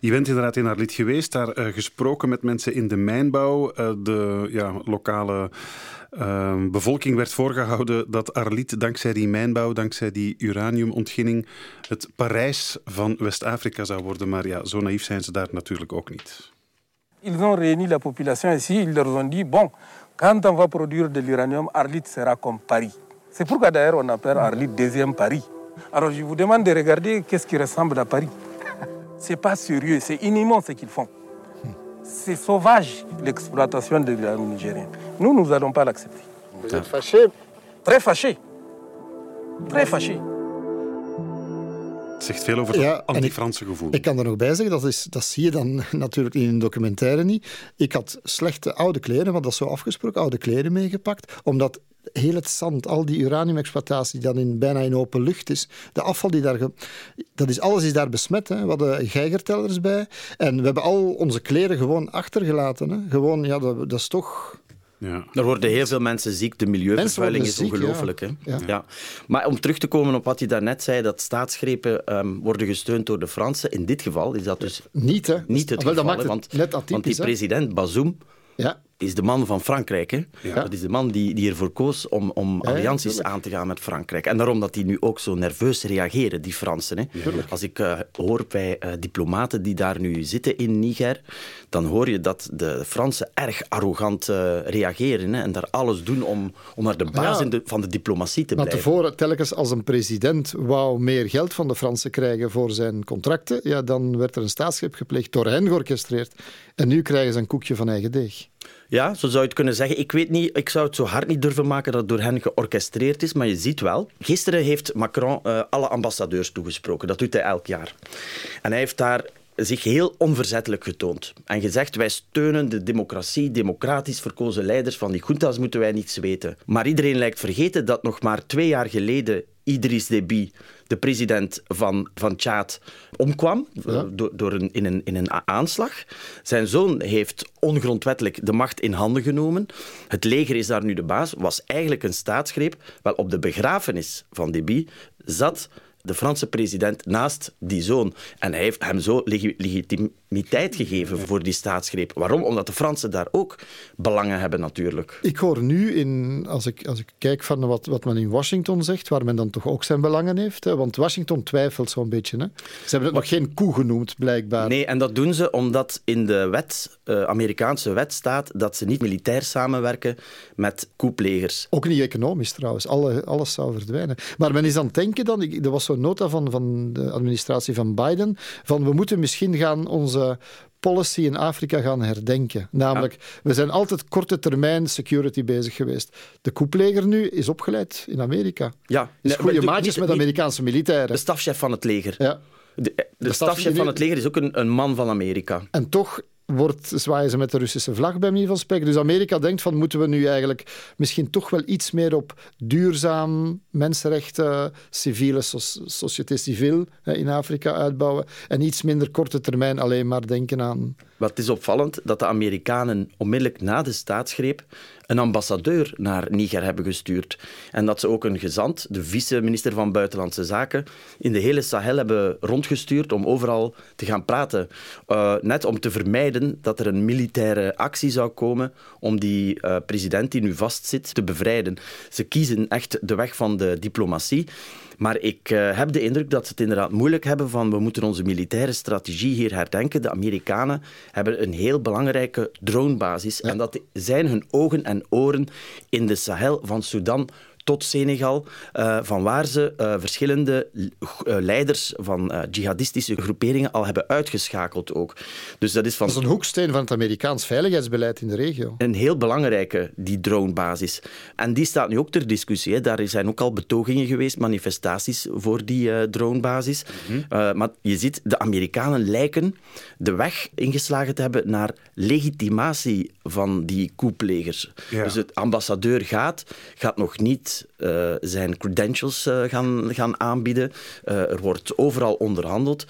Je 0.00 0.10
bent 0.10 0.28
inderdaad 0.28 0.56
in 0.56 0.66
Arlit 0.66 0.92
geweest, 0.92 1.32
daar 1.32 1.58
uh, 1.58 1.66
gesproken 1.72 2.28
met 2.28 2.42
mensen 2.42 2.74
in 2.74 2.88
de 2.88 2.96
mijnbouw, 2.96 3.72
de 4.02 4.48
ja, 4.50 4.74
lokale 4.84 5.50
uh, 6.10 6.54
bevolking 6.70 7.16
werd 7.16 7.32
voorgehouden 7.32 8.10
dat 8.10 8.34
Arlit 8.34 8.80
dankzij 8.80 9.12
die 9.12 9.28
mijnbouw, 9.28 9.72
dankzij 9.72 10.10
die 10.10 10.34
uraniumontginning, 10.38 11.46
het 11.88 12.08
Parijs 12.16 12.76
van 12.84 13.16
West-Afrika 13.18 13.84
zou 13.84 14.02
worden. 14.02 14.28
Maar 14.28 14.46
ja, 14.46 14.64
zo 14.64 14.80
naïef 14.80 15.02
zijn 15.02 15.22
ze 15.22 15.32
daar 15.32 15.48
natuurlijk 15.50 15.92
ook 15.92 16.10
niet. 16.10 16.52
Ils 17.20 17.36
ont 17.36 17.58
réuni 17.58 17.88
la 17.88 17.98
population 17.98 18.52
ici, 18.52 18.80
ils 18.80 18.92
leur 18.92 19.06
ont 19.06 19.30
dit, 19.30 19.50
bon, 19.50 19.70
quand 20.16 20.46
on 20.46 20.52
va 20.54 20.68
produire 20.68 21.08
de 21.08 21.20
l'uranium, 21.20 21.68
Arlit 21.74 22.02
sera 22.06 22.36
comme 22.36 22.58
Paris. 22.58 22.96
C'est 23.30 23.44
pourquoi 23.46 23.70
d'ailleurs 23.70 23.96
on 23.98 24.08
appelle 24.08 24.38
Arlit 24.38 24.68
deuxième 24.68 25.14
Paris. 25.14 25.44
Alors 25.92 26.10
je 26.10 26.22
vous 26.22 26.36
demande 26.36 26.62
de 26.64 26.72
regarder 26.72 27.22
qu'est-ce 27.22 27.46
qui 27.46 27.56
ressemble 27.56 27.98
à 27.98 28.04
Paris. 28.04 28.28
C'est 29.18 29.36
pas 29.36 29.56
sérieux, 29.56 30.00
c'est 30.00 30.16
inhumain 30.16 30.60
ce 30.60 30.72
qu'ils 30.72 30.88
font. 30.88 31.08
C'est 32.02 32.36
sauvage 32.36 33.06
l'exploitation 33.22 33.98
de 34.00 34.12
l'uranium 34.12 34.50
nigérien. 34.50 34.86
Nous, 35.18 35.32
nous 35.32 35.48
n'allons 35.48 35.72
pas 35.72 35.84
l'accepter. 35.84 36.22
Vous 36.62 36.74
êtes 36.74 36.84
fâché 36.84 37.26
Très 37.82 38.00
fâché. 38.00 38.38
Très 39.68 39.86
fâché. 39.86 40.20
Het 42.14 42.24
zegt 42.24 42.44
veel 42.44 42.58
over 42.58 42.74
het 42.74 42.82
ja, 42.82 43.02
anti-Franse 43.06 43.64
gevoel. 43.64 43.88
Ik 43.94 44.02
kan 44.02 44.18
er 44.18 44.24
nog 44.24 44.36
bij 44.36 44.54
zeggen, 44.54 44.70
dat, 44.70 44.84
is, 44.84 45.06
dat 45.10 45.24
zie 45.24 45.44
je 45.44 45.50
dan 45.50 45.82
natuurlijk 46.04 46.34
in 46.34 46.48
een 46.48 46.58
documentaire 46.58 47.24
niet. 47.24 47.46
Ik 47.76 47.92
had 47.92 48.18
slechte 48.22 48.74
oude 48.74 49.00
kleren, 49.00 49.32
want 49.32 49.44
dat 49.44 49.52
is 49.52 49.58
zo 49.58 49.64
afgesproken, 49.64 50.20
oude 50.20 50.38
kleren 50.38 50.72
meegepakt, 50.72 51.32
omdat 51.42 51.80
heel 52.12 52.34
het 52.34 52.48
zand, 52.48 52.86
al 52.86 53.04
die 53.04 53.18
uraniumexploitatie 53.18 54.20
die 54.20 54.32
dan 54.32 54.38
in, 54.38 54.58
bijna 54.58 54.80
in 54.80 54.96
open 54.96 55.22
lucht 55.22 55.50
is, 55.50 55.68
de 55.92 56.02
afval 56.02 56.30
die 56.30 56.40
daar... 56.40 56.58
Dat 57.34 57.48
is, 57.48 57.60
alles 57.60 57.84
is 57.84 57.92
daar 57.92 58.08
besmet. 58.08 58.48
Hè. 58.48 58.62
We 58.62 58.68
hadden 58.68 59.08
geigertellers 59.08 59.80
bij 59.80 60.06
en 60.36 60.56
we 60.56 60.64
hebben 60.64 60.82
al 60.82 61.12
onze 61.12 61.40
kleren 61.40 61.78
gewoon 61.78 62.10
achtergelaten. 62.10 62.90
Hè. 62.90 62.98
Gewoon, 63.08 63.44
ja, 63.44 63.58
dat, 63.58 63.90
dat 63.90 63.98
is 63.98 64.08
toch... 64.08 64.60
Ja. 65.04 65.24
Er 65.32 65.44
worden 65.44 65.70
heel 65.70 65.86
veel 65.86 65.98
mensen 65.98 66.32
ziek. 66.32 66.58
De 66.58 66.66
milieuvervuiling 66.66 67.44
is 67.44 67.58
ongelooflijk. 67.58 68.20
Ja. 68.20 68.28
Ja. 68.44 68.58
ja. 68.66 68.84
Maar 69.26 69.46
om 69.46 69.60
terug 69.60 69.78
te 69.78 69.86
komen 69.86 70.14
op 70.14 70.24
wat 70.24 70.40
je 70.40 70.46
daarnet 70.46 70.82
zei, 70.82 71.02
dat 71.02 71.20
staatsgrepen 71.20 72.16
um, 72.16 72.40
worden 72.40 72.66
gesteund 72.66 73.06
door 73.06 73.18
de 73.18 73.28
Fransen. 73.28 73.70
In 73.70 73.84
dit 73.84 74.02
geval 74.02 74.34
is 74.34 74.42
dat 74.42 74.60
dus 74.60 74.82
niet, 74.90 75.26
hè? 75.26 75.36
niet 75.46 75.70
het 75.70 75.84
geval. 75.84 76.24
Want, 76.24 76.46
want 76.88 77.04
die 77.04 77.16
president 77.16 77.74
Bazoum 77.74 78.18
ja 78.56 78.82
is 78.96 79.14
de 79.14 79.22
man 79.22 79.46
van 79.46 79.60
Frankrijk. 79.60 80.10
Hè? 80.10 80.24
Ja. 80.42 80.54
Dat 80.54 80.72
is 80.72 80.80
de 80.80 80.88
man 80.88 81.08
die, 81.08 81.34
die 81.34 81.50
ervoor 81.50 81.70
koos 81.70 82.08
om, 82.08 82.30
om 82.30 82.60
allianties 82.60 83.22
aan 83.22 83.40
te 83.40 83.50
gaan 83.50 83.66
met 83.66 83.80
Frankrijk. 83.80 84.26
En 84.26 84.36
daarom 84.36 84.60
dat 84.60 84.74
die 84.74 84.84
nu 84.84 84.96
ook 85.00 85.18
zo 85.18 85.34
nerveus 85.34 85.82
reageren, 85.82 86.42
die 86.42 86.52
Fransen. 86.52 86.98
Hè? 86.98 87.04
Als 87.48 87.62
ik 87.62 87.78
uh, 87.78 87.98
hoor 88.12 88.44
bij 88.48 88.76
uh, 88.80 88.92
diplomaten 88.98 89.62
die 89.62 89.74
daar 89.74 90.00
nu 90.00 90.22
zitten 90.22 90.56
in 90.56 90.78
Niger, 90.78 91.20
dan 91.68 91.84
hoor 91.84 92.10
je 92.10 92.20
dat 92.20 92.48
de 92.52 92.82
Fransen 92.86 93.30
erg 93.34 93.62
arrogant 93.68 94.28
uh, 94.28 94.60
reageren 94.64 95.32
hè? 95.32 95.42
en 95.42 95.52
daar 95.52 95.68
alles 95.70 96.04
doen 96.04 96.22
om, 96.22 96.52
om 96.74 96.84
naar 96.84 96.96
de 96.96 97.10
baas 97.10 97.38
de, 97.38 97.62
van 97.64 97.80
de 97.80 97.86
diplomatie 97.86 98.44
te 98.44 98.54
blijven. 98.54 98.76
Tevoren, 98.76 99.16
telkens 99.16 99.54
als 99.54 99.70
een 99.70 99.84
president 99.84 100.52
wou 100.56 101.00
meer 101.00 101.28
geld 101.28 101.54
van 101.54 101.68
de 101.68 101.74
Fransen 101.74 102.10
krijgen 102.10 102.50
voor 102.50 102.70
zijn 102.70 103.04
contracten, 103.04 103.60
ja, 103.62 103.82
dan 103.82 104.16
werd 104.18 104.36
er 104.36 104.42
een 104.42 104.48
staatsgreep 104.48 104.94
gepleegd, 104.94 105.32
door 105.32 105.46
hen 105.46 105.66
georchestreerd. 105.66 106.32
En 106.74 106.88
nu 106.88 107.02
krijgen 107.02 107.32
ze 107.32 107.38
een 107.38 107.46
koekje 107.46 107.76
van 107.76 107.88
eigen 107.88 108.12
deeg. 108.12 108.48
Ja, 108.88 109.14
zo 109.14 109.26
zou 109.26 109.38
je 109.38 109.44
het 109.44 109.54
kunnen 109.54 109.74
zeggen. 109.74 109.98
Ik 109.98 110.12
weet 110.12 110.30
niet, 110.30 110.56
ik 110.56 110.68
zou 110.68 110.86
het 110.86 110.96
zo 110.96 111.04
hard 111.04 111.26
niet 111.26 111.42
durven 111.42 111.66
maken 111.66 111.92
dat 111.92 112.00
het 112.00 112.10
door 112.10 112.20
hen 112.20 112.40
georchestreerd 112.40 113.22
is, 113.22 113.32
maar 113.32 113.46
je 113.46 113.56
ziet 113.56 113.80
wel. 113.80 114.10
Gisteren 114.20 114.62
heeft 114.62 114.94
Macron 114.94 115.40
uh, 115.42 115.62
alle 115.70 115.88
ambassadeurs 115.88 116.50
toegesproken. 116.50 117.08
Dat 117.08 117.18
doet 117.18 117.32
hij 117.32 117.42
elk 117.42 117.66
jaar. 117.66 117.94
En 118.62 118.70
hij 118.70 118.80
heeft 118.80 118.96
daar 118.96 119.24
zich 119.56 119.82
heel 119.82 120.14
onverzettelijk 120.18 120.84
getoond. 120.84 121.32
En 121.44 121.60
gezegd, 121.60 121.96
wij 121.96 122.08
steunen 122.08 122.68
de 122.68 122.82
democratie, 122.82 123.50
democratisch 123.50 124.20
verkozen 124.20 124.64
leiders 124.64 124.96
van 124.96 125.12
die 125.12 125.22
juntas 125.26 125.58
moeten 125.58 125.80
wij 125.80 125.92
niets 125.92 126.16
weten. 126.16 126.56
Maar 126.66 126.86
iedereen 126.86 127.16
lijkt 127.16 127.40
vergeten 127.40 127.84
dat 127.84 128.02
nog 128.02 128.22
maar 128.22 128.46
twee 128.46 128.68
jaar 128.68 128.88
geleden 128.88 129.42
Idris 129.64 130.06
Deby, 130.06 130.50
de 130.94 131.00
president 131.00 131.62
van, 131.66 132.08
van 132.14 132.36
Tjaad, 132.36 132.80
omkwam 133.16 133.68
door, 134.10 134.30
door 134.32 134.52
een, 134.52 134.72
in, 134.72 134.84
een, 134.84 135.00
in 135.04 135.16
een 135.16 135.30
aanslag. 135.44 136.04
Zijn 136.42 136.66
zoon 136.66 137.02
heeft 137.02 137.50
ongrondwettelijk 137.58 138.46
de 138.46 138.52
macht 138.52 138.80
in 138.80 138.92
handen 138.92 139.22
genomen. 139.22 139.66
Het 140.08 140.24
leger 140.24 140.56
is 140.56 140.66
daar 140.66 140.84
nu 140.84 140.94
de 140.94 141.02
baas. 141.02 141.34
Was 141.38 141.64
eigenlijk 141.64 142.02
een 142.02 142.14
staatsgreep. 142.14 142.76
Wel, 143.02 143.12
op 143.12 143.30
de 143.30 143.38
begrafenis 143.38 144.24
van 144.30 144.50
Deby 144.50 144.86
zat 145.24 145.68
de 146.04 146.14
Franse 146.14 146.46
president 146.46 147.06
naast 147.06 147.54
die 147.58 147.82
zoon. 147.82 148.14
En 148.38 148.52
hij 148.52 148.62
heeft 148.62 148.84
hem 148.84 149.00
zo 149.00 149.22
legitimiteit 149.24 150.76
gegeven 150.76 151.18
voor 151.18 151.42
die 151.42 151.52
staatsgreep. 151.52 152.12
Waarom? 152.14 152.42
Omdat 152.42 152.66
de 152.66 152.72
Fransen 152.72 153.10
daar 153.10 153.28
ook 153.30 153.58
belangen 153.96 154.40
hebben 154.40 154.60
natuurlijk. 154.60 155.18
Ik 155.22 155.36
hoor 155.36 155.62
nu, 155.62 155.94
in, 155.94 156.44
als, 156.48 156.66
ik, 156.66 156.86
als 156.86 156.98
ik 156.98 157.12
kijk 157.18 157.42
van 157.42 157.66
wat, 157.66 157.86
wat 157.86 158.04
men 158.04 158.16
in 158.16 158.28
Washington 158.28 158.82
zegt, 158.82 159.08
waar 159.08 159.24
men 159.24 159.36
dan 159.36 159.50
toch 159.50 159.66
ook 159.66 159.84
zijn 159.84 160.00
belangen 160.00 160.38
heeft, 160.38 160.64
hè, 160.64 160.76
want 160.76 160.96
Washington 160.96 161.42
twijfelt 161.42 161.90
zo'n 161.90 162.08
beetje. 162.08 162.36
Hè. 162.36 162.46
Ze 162.64 162.90
hebben 162.96 163.08
het 163.08 163.18
nog 163.18 163.28
geen 163.28 163.54
koe 163.54 163.74
genoemd, 163.74 164.14
blijkbaar. 164.18 164.68
Nee, 164.68 164.86
en 164.86 164.98
dat 164.98 165.14
doen 165.14 165.34
ze 165.34 165.50
omdat 165.50 166.00
in 166.04 166.26
de 166.26 166.48
wet, 166.48 166.98
uh, 167.04 167.22
Amerikaanse 167.22 167.92
wet 167.92 168.12
staat 168.12 168.50
dat 168.54 168.76
ze 168.76 168.84
niet 168.84 169.00
militair 169.00 169.42
samenwerken 169.42 170.16
met 170.56 170.88
koeplegers. 170.96 171.66
Ook 171.70 171.88
niet 171.88 172.00
economisch 172.00 172.52
trouwens. 172.52 172.86
Alle, 172.86 173.24
alles 173.24 173.52
zou 173.52 173.72
verdwijnen. 173.72 174.16
Maar 174.38 174.52
men 174.52 174.64
is 174.64 174.76
aan 174.76 174.86
het 174.86 174.94
denken 174.94 175.24
dan, 175.24 175.42
er 175.42 175.70
was 175.70 175.84
zo'n 175.94 176.02
nota 176.02 176.28
van, 176.28 176.50
van 176.50 176.92
de 176.92 177.10
administratie 177.10 177.74
van 177.74 177.94
Biden, 177.94 178.36
van 178.62 178.84
we 178.84 178.92
moeten 178.92 179.18
misschien 179.18 179.56
gaan 179.56 179.86
onze 179.86 180.38
policy 180.80 181.20
in 181.20 181.36
Afrika 181.36 181.80
gaan 181.80 182.02
herdenken. 182.02 182.68
Namelijk, 182.70 183.40
we 183.42 183.54
zijn 183.54 183.70
altijd 183.70 184.08
korte 184.08 184.38
termijn 184.38 184.86
security 184.86 185.44
bezig 185.44 185.74
geweest. 185.74 186.16
De 186.40 186.50
koepleger 186.50 187.06
nu 187.06 187.28
is 187.28 187.48
opgeleid 187.48 188.04
in 188.08 188.20
Amerika. 188.20 188.72
Ja. 188.82 189.10
Is 189.22 189.34
goede 189.34 189.62
maatjes 189.62 189.98
met 189.98 190.10
Amerikaanse 190.10 190.62
militairen. 190.62 191.06
De 191.06 191.16
stafchef 191.16 191.58
van 191.58 191.70
het 191.70 191.84
leger. 191.84 192.14
Ja. 192.18 192.40
De, 192.76 193.06
de, 193.18 193.32
stafchef 193.32 193.76
van 193.76 193.86
het 193.86 193.98
leger 193.98 194.16
is 194.16 194.26
ook 194.26 194.36
een, 194.36 194.60
een 194.60 194.68
man 194.68 194.94
van 194.94 195.08
Amerika. 195.08 195.62
En 195.70 195.88
toch 195.88 196.20
wordt, 196.46 196.92
zwaaien 196.94 197.30
ze 197.30 197.36
met 197.36 197.50
de 197.50 197.58
Russische 197.58 197.94
vlag 197.94 198.18
bij 198.18 198.30
manier 198.30 198.46
van 198.46 198.58
spreken. 198.58 198.86
Dus 198.86 198.96
Amerika 198.96 199.38
denkt 199.38 199.62
van 199.62 199.74
moeten 199.74 200.00
we 200.00 200.06
nu 200.06 200.26
eigenlijk 200.26 200.92
misschien 200.96 201.30
toch 201.30 201.50
wel 201.50 201.62
iets 201.66 201.90
meer 201.90 202.14
op 202.14 202.52
duurzaam 202.56 203.60
mensenrechten, 203.70 204.72
civiele 204.90 205.40
société 205.86 206.36
civile 206.36 206.86
in 207.04 207.28
Afrika 207.28 207.72
uitbouwen 207.72 208.24
en 208.48 208.60
iets 208.60 208.82
minder 208.82 209.10
korte 209.10 209.40
termijn 209.40 209.78
alleen 209.78 210.08
maar 210.08 210.26
denken 210.26 210.60
aan... 210.60 210.96
Wat 211.16 211.38
is 211.38 211.48
opvallend 211.48 212.00
dat 212.04 212.18
de 212.18 212.26
Amerikanen 212.26 213.10
onmiddellijk 213.16 213.60
na 213.60 213.82
de 213.82 213.92
staatsgreep 213.92 214.64
een 215.06 215.18
ambassadeur 215.18 215.92
naar 215.96 216.26
Niger 216.30 216.62
hebben 216.62 216.84
gestuurd. 216.84 217.38
En 217.70 217.86
dat 217.86 218.00
ze 218.00 218.08
ook 218.08 218.24
een 218.24 218.38
gezant, 218.38 218.86
de 218.90 219.04
vice-minister 219.04 219.72
van 219.72 219.92
Buitenlandse 219.92 220.44
Zaken, 220.44 220.84
in 221.18 221.32
de 221.32 221.38
hele 221.38 221.62
Sahel 221.62 221.96
hebben 221.96 222.36
rondgestuurd 222.40 223.12
om 223.12 223.26
overal 223.26 223.74
te 223.96 224.04
gaan 224.04 224.24
praten. 224.24 224.68
Uh, 225.08 225.34
net 225.40 225.64
om 225.64 225.80
te 225.80 225.90
vermijden 225.90 226.33
dat 226.60 226.80
er 226.80 226.86
een 226.86 227.04
militaire 227.04 227.76
actie 227.76 228.10
zou 228.10 228.28
komen 228.28 228.72
om 229.00 229.20
die 229.20 229.58
uh, 229.60 229.76
president 229.86 230.30
die 230.30 230.40
nu 230.40 230.54
vastzit 230.54 231.14
te 231.14 231.22
bevrijden. 231.22 231.76
Ze 232.10 232.24
kiezen 232.24 232.68
echt 232.68 232.98
de 233.00 233.14
weg 233.14 233.36
van 233.36 233.56
de 233.56 233.76
diplomatie. 233.78 234.46
Maar 234.98 235.18
ik 235.18 235.50
uh, 235.50 235.76
heb 235.76 235.92
de 235.92 236.00
indruk 236.00 236.30
dat 236.30 236.44
ze 236.44 236.50
het 236.50 236.60
inderdaad 236.60 236.90
moeilijk 236.90 237.24
hebben 237.24 237.50
van 237.50 237.70
we 237.70 237.78
moeten 237.78 238.02
onze 238.02 238.22
militaire 238.22 238.72
strategie 238.72 239.34
hier 239.34 239.54
herdenken. 239.54 240.02
De 240.02 240.10
Amerikanen 240.10 240.82
hebben 241.10 241.42
een 241.42 241.52
heel 241.52 241.80
belangrijke 241.80 242.50
dronebasis. 242.60 243.40
En 243.40 243.58
dat 243.58 243.80
zijn 243.92 244.26
hun 244.26 244.44
ogen 244.50 244.84
en 244.84 245.02
oren 245.08 245.46
in 245.88 246.06
de 246.06 246.14
Sahel 246.14 246.60
van 246.62 246.82
Sudan 246.82 247.28
tot 247.64 247.84
Senegal, 247.84 248.46
uh, 248.74 248.98
van 249.02 249.22
waar 249.22 249.46
ze 249.46 249.74
uh, 249.76 249.94
verschillende 249.98 250.68
uh, 250.72 250.88
leiders 251.24 251.92
van 251.96 252.46
jihadistische 252.50 253.14
groeperingen 253.14 253.72
al 253.72 253.84
hebben 253.84 254.08
uitgeschakeld 254.08 254.94
ook. 254.94 255.16
Dus 255.58 255.72
dat 255.72 255.86
is 255.86 255.94
van... 255.94 256.06
Dat 256.06 256.16
is 256.16 256.22
een 256.22 256.28
hoeksteen 256.28 256.70
van 256.70 256.80
het 256.80 256.90
Amerikaans 256.92 257.46
veiligheidsbeleid 257.46 258.20
in 258.20 258.28
de 258.28 258.36
regio. 258.36 258.74
Een 258.78 258.94
heel 258.94 259.16
belangrijke, 259.16 259.90
die 259.96 260.20
dronebasis. 260.20 261.02
En 261.36 261.54
die 261.54 261.64
staat 261.64 261.88
nu 261.88 261.98
ook 261.98 262.10
ter 262.10 262.26
discussie. 262.26 262.74
Hè. 262.74 262.80
Daar 262.80 263.08
zijn 263.08 263.28
ook 263.28 263.40
al 263.40 263.52
betogingen 263.52 264.06
geweest, 264.06 264.38
manifestaties 264.38 265.26
voor 265.30 265.64
die 265.64 266.10
dronebasis. 266.10 266.84
Mm 267.08 267.24
-hmm. 267.28 267.56
maar 267.56 267.68
je 267.80 267.98
ziet, 267.98 268.20
de 268.24 268.38
Amerikanen 268.38 269.10
lijken 269.10 269.54
de 269.98 270.14
weg 270.14 270.48
ingeslagen 270.54 271.14
te 271.14 271.22
hebben 271.22 271.50
naar 271.50 271.74
legitimatie 271.94 273.10
van 273.22 273.66
die 273.66 273.92
koeplegers. 273.96 274.72
Ja. 274.90 275.04
Dus 275.04 275.14
het 275.14 275.34
ambassadeur 275.34 276.00
gaat, 276.00 276.44
gaat 276.74 276.96
nog 276.96 277.18
niet 277.18 277.53
uh, 277.78 278.14
zijn 278.20 278.56
credentials 278.56 279.26
uh, 279.26 279.42
gaan, 279.42 279.94
gaan 279.94 280.20
aanbieden. 280.20 280.72
Uh, 281.04 281.30
er 281.30 281.40
wordt 281.40 281.78
overal 281.78 282.14
onderhandeld. 282.14 282.86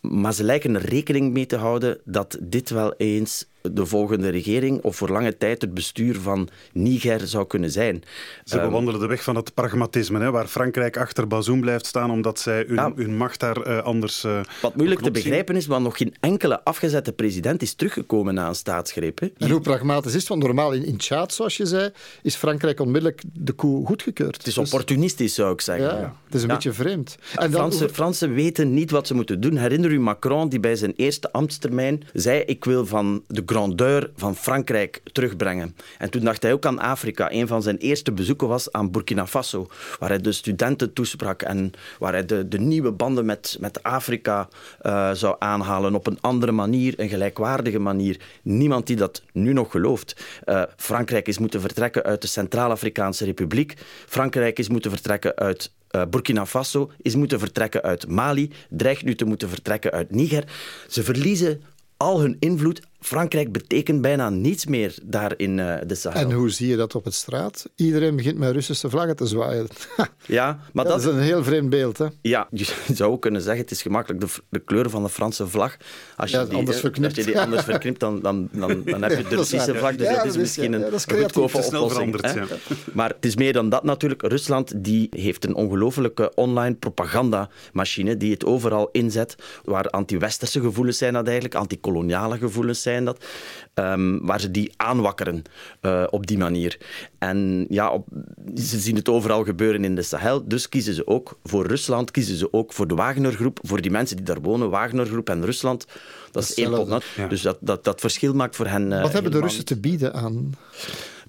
Maar 0.00 0.34
ze 0.34 0.44
lijken 0.44 0.74
er 0.74 0.84
rekening 0.84 1.32
mee 1.32 1.46
te 1.46 1.56
houden 1.56 1.98
dat 2.04 2.38
dit 2.40 2.70
wel 2.70 2.94
eens 2.96 3.46
de 3.62 3.86
volgende 3.86 4.28
regering 4.28 4.82
of 4.82 4.96
voor 4.96 5.08
lange 5.08 5.36
tijd 5.36 5.60
het 5.60 5.74
bestuur 5.74 6.20
van 6.20 6.48
Niger 6.72 7.26
zou 7.26 7.46
kunnen 7.46 7.70
zijn. 7.70 8.02
Ze 8.44 8.56
um, 8.56 8.66
bewandelen 8.66 9.00
de 9.00 9.06
weg 9.06 9.22
van 9.22 9.36
het 9.36 9.54
pragmatisme, 9.54 10.20
hè, 10.20 10.30
waar 10.30 10.46
Frankrijk 10.46 10.96
achter 10.96 11.26
Bazoum 11.26 11.60
blijft 11.60 11.86
staan 11.86 12.10
omdat 12.10 12.38
zij 12.38 12.64
hun, 12.66 12.76
ja, 12.76 12.92
hun 12.94 13.16
macht 13.16 13.40
daar 13.40 13.68
uh, 13.68 13.82
anders. 13.82 14.24
Uh, 14.24 14.40
wat 14.62 14.76
moeilijk 14.76 15.00
te 15.00 15.10
begrijpen 15.10 15.56
is, 15.56 15.66
want 15.66 15.84
nog 15.84 15.96
geen 15.96 16.14
enkele 16.20 16.64
afgezette 16.64 17.12
president 17.12 17.62
is 17.62 17.74
teruggekomen 17.74 18.34
na 18.34 18.48
een 18.48 18.54
staatsgreep. 18.54 19.20
Hè. 19.20 19.28
En 19.38 19.50
hoe 19.50 19.60
pragmatisch 19.60 20.14
is 20.14 20.18
het? 20.18 20.28
Want 20.28 20.42
normaal 20.42 20.72
in, 20.72 20.84
in 20.84 20.96
Tjaad, 20.96 21.32
zoals 21.32 21.56
je 21.56 21.66
zei, 21.66 21.90
is 22.22 22.34
Frankrijk 22.34 22.80
onmiddellijk 22.80 23.22
de 23.32 23.54
coup 23.54 23.86
goedgekeurd. 23.86 24.36
Het 24.36 24.46
is 24.46 24.54
dus... 24.54 24.72
opportunistisch, 24.72 25.34
zou 25.34 25.52
ik 25.52 25.60
zeggen. 25.60 25.98
Ja, 25.98 26.14
het 26.24 26.34
is 26.34 26.42
een 26.42 26.48
ja. 26.48 26.54
beetje 26.54 26.72
vreemd. 26.72 27.16
En 27.34 27.50
dan... 27.50 27.60
Fransen, 27.60 27.90
Fransen 27.90 28.34
weten 28.34 28.74
niet 28.74 28.90
wat 28.90 29.06
ze 29.06 29.14
moeten 29.14 29.40
doen. 29.40 29.56
Herinner 29.56 29.90
u 29.90 30.00
Macron, 30.00 30.48
die 30.48 30.60
bij 30.60 30.76
zijn 30.76 30.92
eerste 30.96 31.32
ambtstermijn 31.32 32.02
zei: 32.12 32.40
Ik 32.40 32.64
wil 32.64 32.86
van 32.86 33.22
de 33.26 33.44
grandeur 33.50 34.10
van 34.16 34.36
Frankrijk 34.36 35.00
terugbrengen. 35.12 35.76
En 35.98 36.10
toen 36.10 36.24
dacht 36.24 36.42
hij 36.42 36.52
ook 36.52 36.66
aan 36.66 36.78
Afrika. 36.78 37.32
Een 37.32 37.46
van 37.46 37.62
zijn 37.62 37.76
eerste 37.76 38.12
bezoeken 38.12 38.48
was 38.48 38.72
aan 38.72 38.90
Burkina 38.90 39.26
Faso, 39.26 39.66
waar 39.98 40.08
hij 40.08 40.20
de 40.20 40.32
studenten 40.32 40.92
toesprak 40.92 41.42
en 41.42 41.72
waar 41.98 42.12
hij 42.12 42.26
de, 42.26 42.48
de 42.48 42.58
nieuwe 42.58 42.92
banden 42.92 43.26
met, 43.26 43.56
met 43.60 43.82
Afrika 43.82 44.48
uh, 44.82 45.10
zou 45.12 45.36
aanhalen 45.38 45.94
op 45.94 46.06
een 46.06 46.20
andere 46.20 46.52
manier, 46.52 46.94
een 46.96 47.08
gelijkwaardige 47.08 47.78
manier. 47.78 48.20
Niemand 48.42 48.86
die 48.86 48.96
dat 48.96 49.22
nu 49.32 49.52
nog 49.52 49.70
gelooft. 49.70 50.24
Uh, 50.46 50.62
Frankrijk 50.76 51.28
is 51.28 51.38
moeten 51.38 51.60
vertrekken 51.60 52.02
uit 52.02 52.22
de 52.22 52.28
Centraal-Afrikaanse 52.28 53.24
Republiek. 53.24 53.74
Frankrijk 54.06 54.58
is 54.58 54.68
moeten 54.68 54.90
vertrekken 54.90 55.36
uit 55.36 55.72
uh, 55.90 56.02
Burkina 56.10 56.46
Faso 56.46 56.90
is 57.02 57.14
moeten 57.14 57.38
vertrekken 57.38 57.82
uit 57.82 58.08
Mali, 58.08 58.50
dreigt 58.68 59.04
nu 59.04 59.14
te 59.14 59.24
moeten 59.24 59.48
vertrekken 59.48 59.90
uit 59.90 60.10
Niger. 60.10 60.44
Ze 60.88 61.02
verliezen 61.02 61.62
al 61.96 62.20
hun 62.20 62.36
invloed 62.38 62.80
Frankrijk 63.00 63.52
betekent 63.52 64.00
bijna 64.00 64.30
niets 64.30 64.66
meer 64.66 64.94
daar 65.02 65.32
in 65.36 65.58
uh, 65.58 65.74
de 65.86 65.94
Sahel. 65.94 66.20
En 66.20 66.32
hoe 66.32 66.50
zie 66.50 66.68
je 66.68 66.76
dat 66.76 66.94
op 66.94 67.04
het 67.04 67.14
straat? 67.14 67.68
Iedereen 67.74 68.16
begint 68.16 68.38
met 68.38 68.52
Russische 68.52 68.90
vlaggen 68.90 69.16
te 69.16 69.26
zwaaien. 69.26 69.66
ja, 70.26 70.58
maar 70.72 70.84
dat, 70.84 71.02
dat, 71.02 71.12
is 71.12 71.18
een 71.18 71.22
heel 71.22 71.44
vreemd 71.44 71.70
beeld. 71.70 71.98
Hè? 71.98 72.06
Ja, 72.20 72.48
je 72.50 72.74
zou 72.94 73.12
ook 73.12 73.22
kunnen 73.22 73.42
zeggen, 73.42 73.62
het 73.62 73.70
is 73.70 73.82
gemakkelijk 73.82 74.20
de, 74.20 74.26
de 74.48 74.58
kleur 74.58 74.90
van 74.90 75.02
de 75.02 75.08
Franse 75.08 75.46
vlag. 75.46 75.76
Als 76.16 76.30
je, 76.30 76.36
ja, 76.36 76.44
die, 76.44 76.54
anders 76.56 76.84
als 76.84 77.14
je 77.14 77.24
die 77.24 77.40
anders 77.40 77.64
verknipt, 77.64 78.00
dan, 78.00 78.20
dan, 78.20 78.48
dan, 78.52 78.82
dan 78.84 79.02
heb 79.02 79.16
je 79.16 79.28
de 79.28 79.36
Russische 79.36 79.74
vlag. 79.74 79.96
Dus 79.96 80.08
ja, 80.08 80.16
dat 80.16 80.24
is 80.24 80.36
misschien 80.36 80.72
een, 80.72 80.92
een 80.92 81.00
goedkope 81.00 81.58
oplossing. 81.58 82.20
Ja. 82.22 82.46
Maar 82.92 83.08
het 83.08 83.24
is 83.24 83.36
meer 83.36 83.52
dan 83.52 83.68
dat 83.68 83.84
natuurlijk. 83.84 84.22
Rusland 84.22 84.84
die 84.84 85.06
heeft 85.10 85.44
een 85.44 85.54
ongelofelijke 85.54 86.32
online 86.34 86.74
propagandamachine 86.74 88.16
die 88.16 88.32
het 88.32 88.44
overal 88.44 88.88
inzet, 88.92 89.34
waar 89.64 89.86
anti-westerse 89.86 90.60
gevoelens 90.60 90.98
zijn 90.98 91.12
dat 91.12 91.24
eigenlijk, 91.24 91.54
anti-koloniale 91.54 92.38
gevoelens 92.38 92.82
zijn 92.82 92.89
dat. 92.98 93.24
Um, 93.74 94.26
waar 94.26 94.40
ze 94.40 94.50
die 94.50 94.72
aanwakkeren 94.76 95.42
uh, 95.82 96.04
op 96.10 96.26
die 96.26 96.38
manier. 96.38 96.78
En 97.18 97.66
ja, 97.68 97.90
op, 97.90 98.06
ze 98.54 98.78
zien 98.78 98.96
het 98.96 99.08
overal 99.08 99.44
gebeuren 99.44 99.84
in 99.84 99.94
de 99.94 100.02
Sahel, 100.02 100.48
dus 100.48 100.68
kiezen 100.68 100.94
ze 100.94 101.06
ook 101.06 101.38
voor 101.44 101.66
Rusland, 101.66 102.10
kiezen 102.10 102.36
ze 102.36 102.52
ook 102.52 102.72
voor 102.72 102.86
de 102.86 102.94
Wagnergroep, 102.94 103.58
voor 103.62 103.80
die 103.80 103.90
mensen 103.90 104.16
die 104.16 104.24
daar 104.24 104.40
wonen, 104.40 104.70
Wagnergroep 104.70 105.28
en 105.28 105.44
Rusland. 105.44 105.86
Dat, 106.30 106.42
is 106.42 106.54
één 106.54 106.70
pot. 106.70 107.04
Ja. 107.16 107.26
Dus 107.26 107.42
dat, 107.42 107.58
dat, 107.60 107.84
dat 107.84 108.00
verschil 108.00 108.34
maakt 108.34 108.56
voor 108.56 108.66
hen. 108.66 108.90
Uh, 108.90 109.02
Wat 109.02 109.12
hebben 109.12 109.32
de 109.32 109.40
Russen 109.40 109.64
te 109.64 109.80
bieden 109.80 110.14
aan 110.14 110.54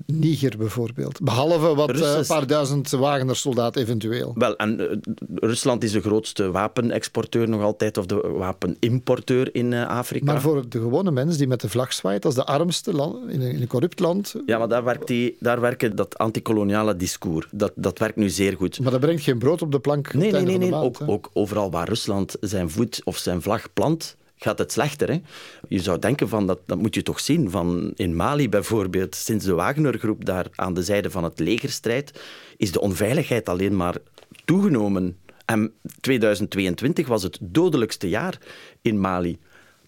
Niger 0.05 0.57
bijvoorbeeld. 0.57 1.21
Behalve 1.21 1.75
wat 1.75 1.89
Russen... 1.89 2.19
een 2.19 2.25
paar 2.25 2.47
duizend 2.47 2.89
Wagner-soldaten 2.89 3.81
eventueel. 3.81 4.33
Wel, 4.35 4.55
en 4.55 4.79
uh, 4.81 4.87
Rusland 5.35 5.83
is 5.83 5.91
de 5.91 6.01
grootste 6.01 6.51
wapenexporteur 6.51 7.49
nog 7.49 7.61
altijd, 7.61 7.97
of 7.97 8.05
de 8.05 8.15
wapenimporteur 8.15 9.55
in 9.55 9.71
uh, 9.71 9.87
Afrika. 9.87 10.25
Maar 10.25 10.41
voor 10.41 10.69
de 10.69 10.79
gewone 10.79 11.11
mens 11.11 11.37
die 11.37 11.47
met 11.47 11.61
de 11.61 11.69
vlag 11.69 11.93
zwaait, 11.93 12.25
als 12.25 12.35
de 12.35 12.45
armste 12.45 12.93
land, 12.93 13.29
in, 13.29 13.41
een, 13.41 13.51
in 13.51 13.61
een 13.61 13.67
corrupt 13.67 13.99
land... 13.99 14.35
Ja, 14.45 14.57
maar 14.57 14.67
daar, 14.67 14.83
werkt 14.83 15.07
die, 15.07 15.35
daar 15.39 15.61
werkt 15.61 15.97
dat 15.97 16.17
antikoloniale 16.17 16.95
discours. 16.95 17.47
Dat, 17.51 17.71
dat 17.75 17.99
werkt 17.99 18.15
nu 18.15 18.29
zeer 18.29 18.55
goed. 18.55 18.79
Maar 18.79 18.91
dat 18.91 18.99
brengt 18.99 19.21
geen 19.21 19.39
brood 19.39 19.61
op 19.61 19.71
de 19.71 19.79
plank 19.79 20.13
Nee, 20.13 20.31
nee, 20.31 20.41
nee. 20.41 20.57
nee. 20.57 20.69
Maand, 20.69 21.01
ook, 21.01 21.09
ook 21.09 21.29
overal 21.33 21.71
waar 21.71 21.87
Rusland 21.87 22.35
zijn 22.41 22.69
voet 22.69 23.01
of 23.03 23.17
zijn 23.17 23.41
vlag 23.41 23.73
plant, 23.73 24.15
gaat 24.43 24.57
het 24.57 24.71
slechter. 24.71 25.09
Hè? 25.09 25.19
Je 25.67 25.79
zou 25.79 25.99
denken 25.99 26.29
van, 26.29 26.47
dat, 26.47 26.59
dat 26.65 26.77
moet 26.77 26.95
je 26.95 27.03
toch 27.03 27.19
zien. 27.19 27.49
Van 27.49 27.91
in 27.95 28.15
Mali 28.15 28.49
bijvoorbeeld, 28.49 29.15
sinds 29.15 29.45
de 29.45 29.53
Wagnergroep 29.53 30.25
daar 30.25 30.47
aan 30.55 30.73
de 30.73 30.83
zijde 30.83 31.11
van 31.11 31.23
het 31.23 31.39
leger 31.39 31.69
strijdt, 31.69 32.19
is 32.57 32.71
de 32.71 32.81
onveiligheid 32.81 33.49
alleen 33.49 33.75
maar 33.75 33.95
toegenomen. 34.45 35.17
En 35.45 35.73
2022 35.99 37.07
was 37.07 37.23
het 37.23 37.37
dodelijkste 37.41 38.09
jaar 38.09 38.37
in 38.81 38.99
Mali. 38.99 39.39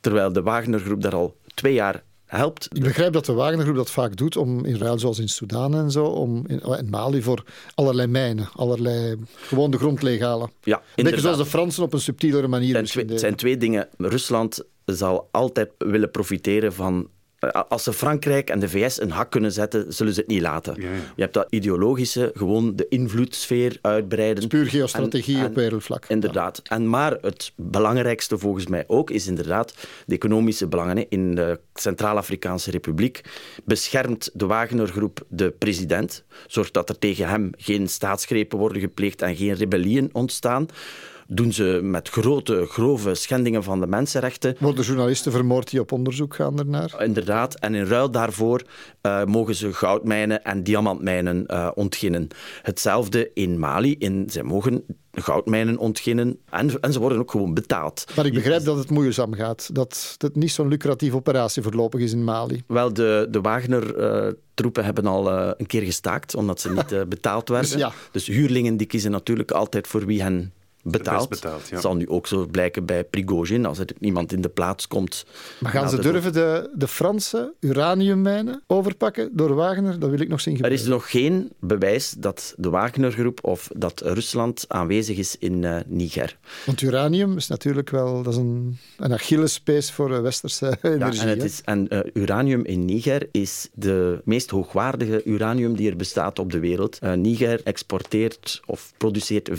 Terwijl 0.02 0.34
de 0.34 0.42
Wagnergroep 0.42 1.02
daar 1.02 1.16
al 1.16 1.38
twee 1.54 1.74
jaar 1.74 2.04
helpt. 2.38 2.68
Ik 2.72 2.84
begrijp 2.84 3.14
dat 3.14 3.26
de 3.26 3.34
Wagnergroep 3.34 3.76
dat 3.76 3.92
vaak 3.92 4.16
doet, 4.16 4.38
om 4.38 4.66
in 4.66 4.78
ruil 4.78 5.00
zoals 5.00 5.20
in 5.20 5.30
Sudan 5.30 5.76
en 5.76 5.92
zo, 5.92 6.06
om 6.06 6.44
in, 6.48 6.60
in 6.60 6.90
Mali 6.90 7.22
voor 7.22 7.44
allerlei 7.76 8.08
mijnen, 8.08 8.50
allerlei 8.54 9.16
gewoon 9.36 9.72
de 9.72 9.78
grond 9.78 10.02
leeghalen. 10.02 10.52
Ja, 10.64 10.82
beetje 10.96 11.20
zoals 11.20 11.38
de 11.38 11.46
Fransen 11.46 11.84
op 11.84 11.94
een 11.94 12.00
subtielere 12.00 12.48
manier. 12.48 12.76
Het 12.76 13.20
zijn 13.20 13.36
twee 13.36 13.58
dingen. 13.58 13.88
Rusland 13.98 14.64
zal 14.86 15.28
altijd 15.32 15.70
willen 15.78 16.12
profiteren 16.12 16.74
van 16.74 17.08
als 17.52 17.84
ze 17.84 17.94
Frankrijk 17.94 18.50
en 18.50 18.60
de 18.60 18.70
VS 18.70 19.02
een 19.02 19.12
hak 19.12 19.32
kunnen 19.32 19.52
zetten, 19.52 19.94
zullen 19.94 20.14
ze 20.14 20.20
het 20.20 20.30
niet 20.30 20.42
laten. 20.42 20.82
Ja, 20.82 20.90
ja. 20.90 20.96
Je 21.16 21.22
hebt 21.22 21.34
dat 21.34 21.48
ideologische, 21.50 22.32
gewoon 22.34 22.76
de 22.76 22.86
invloedssfeer 22.90 23.78
uitbreiden. 23.82 24.48
puur 24.48 24.66
geostrategie 24.66 25.38
en, 25.38 25.46
op 25.46 25.56
wereldvlak. 25.56 26.06
Inderdaad. 26.08 26.60
Ja. 26.64 26.76
En 26.76 26.90
maar 26.90 27.18
het 27.22 27.52
belangrijkste 27.56 28.38
volgens 28.38 28.68
mij 28.68 28.84
ook 28.88 29.10
is 29.10 29.28
inderdaad 29.28 29.74
de 30.06 30.16
economische 30.16 30.68
belangen. 30.68 31.10
In 31.10 31.36
de 31.36 31.60
Centraal-Afrikaanse 31.74 32.72
Republiek 32.72 33.22
beschermt 33.66 34.30
de 34.34 34.46
Wagnergroep 34.46 35.26
de 35.30 35.52
president, 35.52 36.24
zorgt 36.48 36.74
dat 36.74 36.90
er 36.90 37.00
tegen 37.00 37.28
hem 37.28 37.50
geen 37.58 37.90
staatsgrepen 37.90 38.58
worden 38.58 38.82
gepleegd 38.82 39.22
en 39.22 39.36
geen 39.36 39.54
rebellieën 39.54 40.10
ontstaan. 40.12 40.68
Doen 41.28 41.54
ze 41.54 41.80
met 41.84 42.10
grote, 42.10 42.66
grove 42.70 43.16
schendingen 43.16 43.64
van 43.64 43.80
de 43.80 43.88
mensenrechten. 43.88 44.56
Worden 44.60 44.86
journalisten 44.86 45.32
vermoord 45.32 45.70
die 45.70 45.80
op 45.80 45.92
onderzoek 45.92 46.36
gaan 46.36 46.60
ernaar? 46.60 47.04
Inderdaad, 47.04 47.60
en 47.60 47.76
in 47.76 47.86
ruil 47.86 48.12
daarvoor 48.12 48.62
uh, 49.02 49.24
mogen 49.24 49.56
ze 49.56 49.74
goudmijnen 49.74 50.44
en 50.44 50.64
diamantmijnen 50.64 51.44
uh, 51.48 51.70
ontginnen. 51.76 52.28
Hetzelfde 52.62 53.32
in 53.34 53.60
Mali. 53.60 53.96
In, 54.00 54.30
zij 54.30 54.44
mogen 54.44 54.84
goudmijnen 55.12 55.78
ontginnen 55.78 56.40
en, 56.50 56.82
en 56.82 56.94
ze 56.94 57.00
worden 57.00 57.18
ook 57.18 57.32
gewoon 57.32 57.54
betaald. 57.54 58.06
Maar 58.16 58.26
ik 58.26 58.34
begrijp 58.34 58.64
dat 58.64 58.78
het 58.78 58.90
moeizaam 58.90 59.34
gaat, 59.34 59.70
dat 59.74 60.16
het 60.18 60.36
niet 60.36 60.52
zo'n 60.52 60.68
lucratieve 60.68 61.16
operatie 61.16 61.62
voorlopig 61.62 62.02
is 62.02 62.12
in 62.12 62.24
Mali. 62.24 62.64
Wel, 62.68 62.94
de, 62.94 63.28
de 63.32 63.42
Wagner-troepen 63.42 64.82
uh, 64.82 64.86
hebben 64.86 65.06
al 65.06 65.32
uh, 65.32 65.52
een 65.58 65.66
keer 65.66 65.82
gestaakt, 65.82 66.36
omdat 66.36 66.62
ze 66.62 66.72
niet 66.72 66.92
uh, 66.92 67.02
betaald 67.08 67.50
werden. 67.50 67.72
dus, 67.72 67.80
ja. 67.80 67.94
dus 68.12 68.28
huurlingen 68.28 68.78
die 68.78 68.88
kiezen 68.88 69.12
natuurlijk 69.12 69.52
altijd 69.52 69.88
voor 69.88 70.06
wie 70.06 70.22
hen 70.22 70.54
betaald. 70.84 71.30
betaald 71.30 71.64
ja. 71.68 71.70
Dat 71.70 71.82
zal 71.82 71.96
nu 71.96 72.08
ook 72.08 72.28
zo 72.28 72.46
blijken 72.46 72.86
bij 72.86 73.04
Prigozhin, 73.04 73.66
als 73.66 73.80
er 73.80 73.88
iemand 74.00 74.34
in 74.34 74.42
de 74.42 74.50
plaats 74.50 74.88
komt. 74.88 75.26
Maar 75.60 75.72
gaan 75.72 75.90
ze 75.90 76.02
durven 76.02 76.34
de, 76.34 76.70
de 76.76 76.88
Franse 76.88 77.54
uraniummijnen 77.60 78.64
overpakken 78.68 79.30
door 79.32 79.54
Wagner? 79.54 80.00
Dat 80.00 80.10
wil 80.10 80.20
ik 80.20 80.28
nog 80.28 80.42
zien 80.42 80.56
gebeuren. 80.56 80.80
Er 80.80 80.86
is 80.86 80.92
nog 80.92 81.12
geen 81.12 81.52
bewijs 81.60 82.16
dat 82.18 82.54
de 82.58 82.70
Wagnergroep 82.70 83.40
of 83.42 83.70
dat 83.76 84.02
Rusland 84.02 84.66
aanwezig 84.68 85.18
is 85.18 85.36
in 85.38 85.62
uh, 85.62 85.78
Niger. 85.86 86.38
Want 86.66 86.82
uranium 86.82 87.38
is 87.38 87.48
natuurlijk 87.48 87.90
wel 87.90 88.24
dat 88.24 88.34
is 88.34 88.40
een, 88.40 88.78
een 88.98 89.14
Achillespees 89.14 89.92
voor 89.92 90.08
de 90.08 90.20
westerse 90.20 90.78
energie. 90.82 91.16
Ja, 91.16 91.22
en, 91.22 91.28
het 91.28 91.44
is, 91.44 91.62
en 91.64 91.88
uh, 91.90 92.00
uranium 92.14 92.66
in 92.66 92.86
Niger 92.86 93.28
is 93.32 93.70
de 93.74 94.22
meest 94.24 94.50
hoogwaardige 94.50 95.24
uranium 95.24 95.76
die 95.76 95.90
er 95.90 95.96
bestaat 95.96 96.40
op 96.40 96.52
de 96.52 96.60
wereld. 96.60 97.00
Uh, 97.04 97.14
Niger 97.14 97.62
exporteert 97.64 98.62
of 98.66 98.94
produceert 98.98 99.50
5% 99.50 99.54